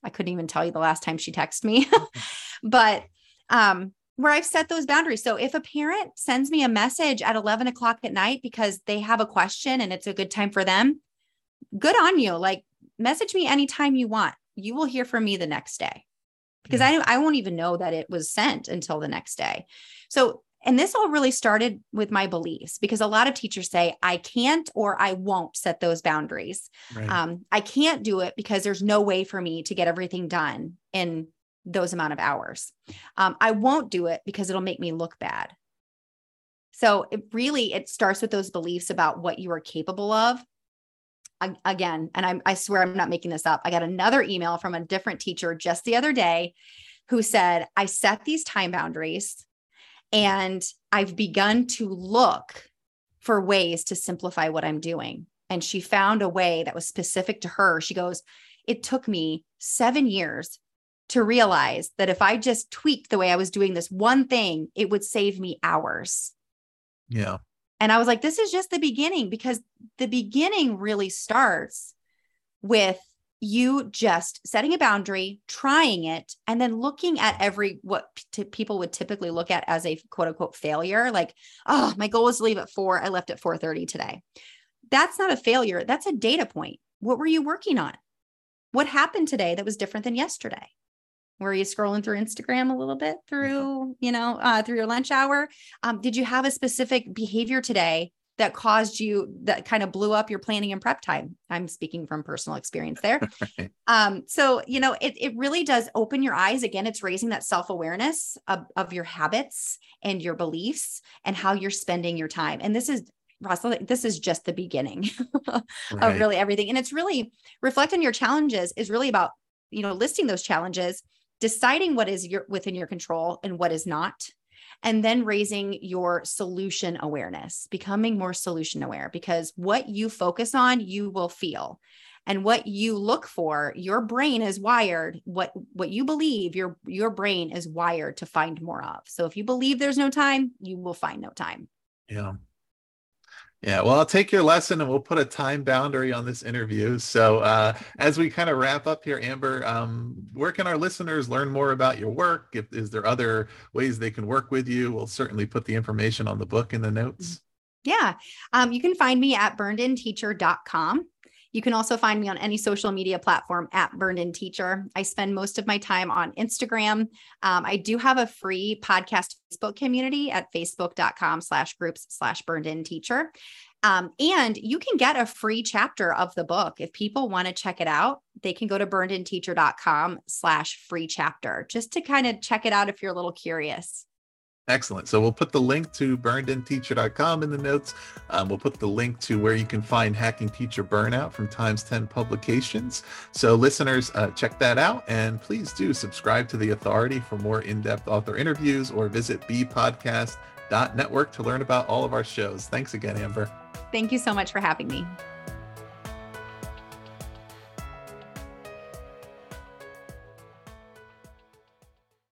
I 0.02 0.10
couldn't 0.10 0.32
even 0.32 0.46
tell 0.46 0.64
you 0.64 0.72
the 0.72 0.78
last 0.78 1.02
time 1.02 1.18
she 1.18 1.30
texted 1.30 1.64
me. 1.64 1.86
but 2.62 3.04
um, 3.50 3.92
where 4.16 4.32
I've 4.32 4.46
set 4.46 4.68
those 4.68 4.86
boundaries. 4.86 5.22
So 5.22 5.36
if 5.36 5.54
a 5.54 5.60
parent 5.60 6.18
sends 6.18 6.50
me 6.50 6.62
a 6.62 6.68
message 6.68 7.22
at 7.22 7.36
11 7.36 7.66
o'clock 7.66 7.98
at 8.02 8.12
night 8.12 8.40
because 8.42 8.80
they 8.86 9.00
have 9.00 9.20
a 9.20 9.26
question 9.26 9.80
and 9.80 9.92
it's 9.92 10.06
a 10.06 10.14
good 10.14 10.30
time 10.30 10.50
for 10.50 10.64
them, 10.64 11.00
good 11.78 11.96
on 12.02 12.18
you. 12.18 12.32
Like 12.32 12.64
message 12.98 13.34
me 13.34 13.46
anytime 13.46 13.94
you 13.94 14.08
want. 14.08 14.34
You 14.56 14.74
will 14.74 14.86
hear 14.86 15.04
from 15.04 15.24
me 15.24 15.36
the 15.36 15.46
next 15.46 15.78
day 15.78 16.04
because 16.62 16.80
yeah. 16.80 17.02
I, 17.06 17.14
I 17.14 17.18
won't 17.18 17.36
even 17.36 17.56
know 17.56 17.76
that 17.76 17.94
it 17.94 18.08
was 18.08 18.30
sent 18.30 18.68
until 18.68 19.00
the 19.00 19.08
next 19.08 19.36
day. 19.36 19.66
So, 20.08 20.42
and 20.64 20.78
this 20.78 20.94
all 20.94 21.08
really 21.08 21.32
started 21.32 21.80
with 21.92 22.12
my 22.12 22.26
beliefs 22.28 22.78
because 22.78 23.00
a 23.00 23.06
lot 23.06 23.26
of 23.26 23.34
teachers 23.34 23.68
say, 23.68 23.96
I 24.02 24.16
can't 24.16 24.70
or 24.74 25.00
I 25.00 25.14
won't 25.14 25.56
set 25.56 25.80
those 25.80 26.02
boundaries. 26.02 26.70
Right. 26.94 27.08
Um, 27.08 27.44
I 27.50 27.60
can't 27.60 28.04
do 28.04 28.20
it 28.20 28.34
because 28.36 28.62
there's 28.62 28.82
no 28.82 29.00
way 29.00 29.24
for 29.24 29.40
me 29.40 29.64
to 29.64 29.74
get 29.74 29.88
everything 29.88 30.28
done 30.28 30.74
in 30.92 31.28
those 31.64 31.92
amount 31.92 32.12
of 32.12 32.18
hours. 32.18 32.72
Um, 33.16 33.36
I 33.40 33.52
won't 33.52 33.90
do 33.90 34.06
it 34.06 34.20
because 34.24 34.50
it'll 34.50 34.62
make 34.62 34.80
me 34.80 34.92
look 34.92 35.18
bad. 35.18 35.52
So 36.72 37.06
it 37.10 37.24
really 37.32 37.72
it 37.72 37.88
starts 37.88 38.22
with 38.22 38.30
those 38.30 38.50
beliefs 38.50 38.90
about 38.90 39.20
what 39.20 39.38
you 39.38 39.50
are 39.52 39.60
capable 39.60 40.12
of. 40.12 40.42
Again, 41.64 42.11
and 42.14 42.24
I, 42.26 42.40
I 42.47 42.55
swear 42.55 42.82
I'm 42.82 42.97
not 42.97 43.09
making 43.09 43.30
this 43.30 43.47
up. 43.47 43.62
I 43.64 43.70
got 43.70 43.82
another 43.82 44.22
email 44.22 44.59
from 44.59 44.74
a 44.74 44.84
different 44.84 45.20
teacher 45.20 45.55
just 45.55 45.84
the 45.84 45.97
other 45.97 46.12
day 46.12 46.55
who 47.09 47.22
said, 47.22 47.66
I 47.76 47.86
set 47.86 48.24
these 48.24 48.45
time 48.45 48.70
boundaries 48.70 49.45
and 50.12 50.62
I've 50.90 51.16
begun 51.16 51.66
to 51.68 51.88
look 51.88 52.68
for 53.20 53.40
ways 53.40 53.84
to 53.84 53.95
simplify 53.95 54.49
what 54.49 54.64
I'm 54.64 54.80
doing. 54.80 55.26
And 55.49 55.62
she 55.62 55.80
found 55.80 56.22
a 56.22 56.28
way 56.28 56.62
that 56.64 56.74
was 56.74 56.86
specific 56.86 57.43
to 57.43 57.49
her. 57.49 57.80
She 57.80 57.95
goes, 57.95 58.22
It 58.66 58.82
took 58.82 59.07
me 59.09 59.45
seven 59.59 60.07
years 60.07 60.59
to 61.11 61.22
realize 61.22 61.90
that 61.99 62.09
if 62.09 62.22
I 62.22 62.36
just 62.36 62.70
tweaked 62.70 63.11
the 63.11 63.18
way 63.18 63.30
I 63.30 63.36
was 63.36 63.51
doing 63.51 63.74
this 63.74 63.90
one 63.90 64.26
thing, 64.26 64.68
it 64.74 64.90
would 64.90 65.05
save 65.05 65.38
me 65.38 65.59
hours. 65.62 66.32
Yeah. 67.09 67.38
And 67.83 67.91
I 67.91 67.99
was 67.99 68.07
like, 68.07 68.22
this 68.22 68.39
is 68.39 68.53
just 68.53 68.70
the 68.70 68.78
beginning 68.78 69.28
because 69.28 69.61
the 69.99 70.07
beginning 70.07 70.78
really 70.78 71.09
starts 71.09 71.95
with 72.62 73.01
you 73.41 73.91
just 73.91 74.41
setting 74.47 74.72
a 74.72 74.78
boundary, 74.78 75.41
trying 75.49 76.05
it, 76.05 76.37
and 76.47 76.61
then 76.61 76.76
looking 76.76 77.18
at 77.18 77.41
every 77.41 77.80
what 77.83 78.07
t- 78.30 78.45
people 78.45 78.78
would 78.78 78.93
typically 78.93 79.30
look 79.30 79.51
at 79.51 79.64
as 79.66 79.85
a 79.85 79.99
quote 80.11 80.28
unquote 80.28 80.55
failure. 80.55 81.11
Like, 81.11 81.35
oh, 81.66 81.93
my 81.97 82.07
goal 82.07 82.22
was 82.22 82.37
to 82.37 82.45
leave 82.45 82.57
at 82.57 82.70
four. 82.70 83.03
I 83.03 83.09
left 83.09 83.30
at 83.30 83.41
4:30 83.41 83.89
today. 83.89 84.22
That's 84.89 85.18
not 85.18 85.33
a 85.33 85.37
failure. 85.37 85.83
That's 85.83 86.07
a 86.07 86.12
data 86.12 86.47
point. 86.47 86.78
What 87.01 87.18
were 87.18 87.26
you 87.26 87.43
working 87.43 87.78
on? 87.78 87.95
What 88.70 88.87
happened 88.87 89.26
today 89.26 89.57
that 89.57 89.64
was 89.64 89.76
different 89.76 90.05
than 90.05 90.14
yesterday? 90.14 90.68
Were 91.41 91.53
you 91.53 91.64
scrolling 91.64 92.03
through 92.03 92.18
instagram 92.18 92.70
a 92.70 92.76
little 92.76 92.97
bit 92.97 93.16
through 93.28 93.97
you 94.01 94.12
know 94.12 94.39
uh, 94.41 94.62
through 94.62 94.76
your 94.76 94.87
lunch 94.87 95.11
hour 95.11 95.49
um, 95.83 96.01
did 96.01 96.16
you 96.16 96.24
have 96.24 96.45
a 96.45 96.51
specific 96.51 97.12
behavior 97.14 97.61
today 97.61 98.11
that 98.39 98.55
caused 98.55 98.99
you 98.99 99.33
that 99.45 99.64
kind 99.64 99.83
of 99.83 99.93
blew 99.93 100.12
up 100.12 100.30
your 100.30 100.39
planning 100.39 100.72
and 100.72 100.80
prep 100.80 101.01
time 101.01 101.37
i'm 101.51 101.68
speaking 101.68 102.07
from 102.07 102.22
personal 102.22 102.57
experience 102.57 103.01
there 103.01 103.20
right. 103.59 103.70
um, 103.87 104.22
so 104.26 104.62
you 104.66 104.80
know 104.80 104.97
it, 105.01 105.14
it 105.20 105.37
really 105.37 105.64
does 105.64 105.89
open 105.95 106.22
your 106.22 106.35
eyes 106.35 106.62
again 106.62 106.87
it's 106.87 107.03
raising 107.03 107.28
that 107.30 107.45
self-awareness 107.45 108.39
of, 108.49 108.64
of 108.76 108.93
your 108.93 109.05
habits 109.05 109.78
and 110.03 110.22
your 110.22 110.35
beliefs 110.35 111.03
and 111.24 111.37
how 111.37 111.53
you're 111.53 111.70
spending 111.70 112.16
your 112.16 112.28
time 112.28 112.61
and 112.62 112.74
this 112.74 112.89
is 112.89 113.03
Russell, 113.43 113.74
this 113.80 114.05
is 114.05 114.18
just 114.18 114.45
the 114.45 114.53
beginning 114.53 115.11
right. 115.49 115.62
of 115.91 116.18
really 116.18 116.37
everything. 116.37 116.68
And 116.68 116.78
it's 116.78 116.93
really 116.93 117.33
reflecting 117.61 118.03
your 118.03 118.12
challenges 118.12 118.72
is 118.76 118.91
really 118.91 119.09
about, 119.09 119.33
you 119.70 119.83
know, 119.83 119.93
listing 119.93 120.26
those 120.26 120.43
challenges 120.43 121.03
deciding 121.43 121.97
what 121.97 122.09
is 122.09 122.24
your 122.24 122.47
within 122.49 122.76
your 122.76 122.86
control 122.86 123.40
and 123.43 123.59
what 123.59 123.72
is 123.72 123.84
not 123.84 124.28
and 124.84 125.05
then 125.05 125.24
raising 125.24 125.76
your 125.82 126.24
solution 126.24 126.99
awareness 127.01 127.66
becoming 127.68 128.16
more 128.16 128.32
solution 128.32 128.84
aware 128.84 129.11
because 129.12 129.53
what 129.57 129.88
you 129.88 130.09
focus 130.09 130.55
on 130.55 130.78
you 130.78 131.11
will 131.11 131.28
feel. 131.28 131.80
And 132.28 132.45
what 132.45 132.68
you 132.68 132.97
look 132.97 133.26
for 133.26 133.72
your 133.74 134.01
brain 134.01 134.43
is 134.43 134.61
wired 134.61 135.20
what 135.24 135.53
what 135.72 135.90
you 135.90 136.05
believe 136.05 136.55
your 136.55 136.76
your 136.86 137.11
brain 137.11 137.51
is 137.51 137.66
wired 137.66 138.18
to 138.18 138.26
find 138.26 138.62
more 138.62 138.84
of. 138.84 139.01
So 139.07 139.26
if 139.26 139.36
you 139.36 139.43
believe 139.43 139.80
there's 139.80 139.99
no 139.99 140.11
time 140.11 140.53
you 140.61 140.78
will 140.78 140.95
find 140.95 141.20
no 141.20 141.30
time. 141.30 141.68
Yeah 142.09 142.34
yeah, 143.62 143.80
well, 143.80 143.94
I'll 143.94 144.06
take 144.06 144.32
your 144.32 144.42
lesson 144.42 144.80
and 144.80 144.90
we'll 144.90 144.98
put 144.98 145.18
a 145.18 145.24
time 145.24 145.62
boundary 145.62 146.12
on 146.12 146.26
this 146.26 146.42
interview. 146.42 146.98
So, 146.98 147.38
uh, 147.38 147.74
as 147.98 148.18
we 148.18 148.28
kind 148.28 148.50
of 148.50 148.58
wrap 148.58 148.88
up 148.88 149.04
here, 149.04 149.20
Amber, 149.22 149.64
um, 149.64 150.16
where 150.32 150.50
can 150.50 150.66
our 150.66 150.76
listeners 150.76 151.28
learn 151.28 151.48
more 151.48 151.70
about 151.70 151.96
your 151.96 152.10
work? 152.10 152.48
If 152.54 152.72
is 152.72 152.90
there 152.90 153.06
other 153.06 153.48
ways 153.72 154.00
they 154.00 154.10
can 154.10 154.26
work 154.26 154.50
with 154.50 154.66
you? 154.66 154.90
We'll 154.90 155.06
certainly 155.06 155.46
put 155.46 155.64
the 155.64 155.76
information 155.76 156.26
on 156.26 156.40
the 156.40 156.46
book 156.46 156.74
in 156.74 156.82
the 156.82 156.90
notes. 156.90 157.40
Yeah, 157.84 158.14
um, 158.52 158.72
you 158.72 158.80
can 158.80 158.96
find 158.96 159.20
me 159.20 159.36
at 159.36 159.56
burnedinteacher.com. 159.56 161.06
You 161.53 161.62
can 161.62 161.74
also 161.74 161.96
find 161.96 162.20
me 162.20 162.28
on 162.28 162.38
any 162.38 162.57
social 162.57 162.92
media 162.92 163.18
platform 163.18 163.68
at 163.72 163.92
Burned 163.92 164.18
In 164.18 164.32
Teacher. 164.32 164.86
I 164.96 165.03
spend 165.03 165.34
most 165.34 165.59
of 165.59 165.66
my 165.66 165.78
time 165.78 166.11
on 166.11 166.32
Instagram. 166.32 167.09
Um, 167.42 167.64
I 167.64 167.76
do 167.76 167.98
have 167.98 168.18
a 168.18 168.26
free 168.26 168.80
podcast 168.82 169.36
Facebook 169.53 169.76
community 169.76 170.30
at 170.30 170.53
facebook.com 170.53 171.42
slash 171.42 171.74
groups 171.76 172.07
slash 172.09 172.42
burned 172.42 172.66
in 172.66 172.84
teacher. 172.84 173.32
Um, 173.82 174.12
and 174.20 174.57
you 174.57 174.78
can 174.78 174.96
get 174.96 175.16
a 175.16 175.26
free 175.26 175.62
chapter 175.62 176.12
of 176.12 176.34
the 176.34 176.44
book. 176.44 176.74
If 176.78 176.92
people 176.92 177.28
want 177.28 177.48
to 177.48 177.55
check 177.55 177.80
it 177.80 177.88
out, 177.88 178.20
they 178.42 178.53
can 178.53 178.68
go 178.68 178.78
to 178.78 178.86
burnedinteacher.com 178.86 180.20
slash 180.26 180.86
free 180.88 181.09
chapter 181.09 181.66
just 181.68 181.92
to 181.94 182.00
kind 182.00 182.26
of 182.26 182.40
check 182.40 182.64
it 182.64 182.72
out 182.72 182.88
if 182.88 183.03
you're 183.03 183.12
a 183.12 183.16
little 183.16 183.32
curious. 183.32 184.07
Excellent. 184.68 185.08
So 185.08 185.20
we'll 185.20 185.32
put 185.32 185.50
the 185.50 185.60
link 185.60 185.92
to 185.94 186.16
burnedinteacher.com 186.16 187.42
in 187.42 187.50
the 187.50 187.58
notes. 187.58 187.94
Um, 188.30 188.48
we'll 188.48 188.58
put 188.58 188.74
the 188.74 188.86
link 188.86 189.18
to 189.20 189.40
where 189.40 189.56
you 189.56 189.66
can 189.66 189.82
find 189.82 190.14
Hacking 190.14 190.48
Teacher 190.48 190.84
Burnout 190.84 191.32
from 191.32 191.48
Times 191.48 191.82
10 191.82 192.06
Publications. 192.06 193.02
So 193.32 193.56
listeners, 193.56 194.12
uh, 194.14 194.30
check 194.30 194.60
that 194.60 194.78
out. 194.78 195.02
And 195.08 195.42
please 195.42 195.72
do 195.72 195.92
subscribe 195.92 196.48
to 196.50 196.56
The 196.56 196.70
Authority 196.70 197.18
for 197.18 197.38
more 197.38 197.62
in-depth 197.62 198.06
author 198.06 198.36
interviews 198.36 198.92
or 198.92 199.08
visit 199.08 199.40
bepodcast.network 199.48 201.32
to 201.32 201.42
learn 201.42 201.62
about 201.62 201.88
all 201.88 202.04
of 202.04 202.12
our 202.12 202.24
shows. 202.24 202.66
Thanks 202.66 202.94
again, 202.94 203.16
Amber. 203.16 203.50
Thank 203.90 204.12
you 204.12 204.18
so 204.18 204.32
much 204.32 204.52
for 204.52 204.60
having 204.60 204.86
me. 204.86 205.04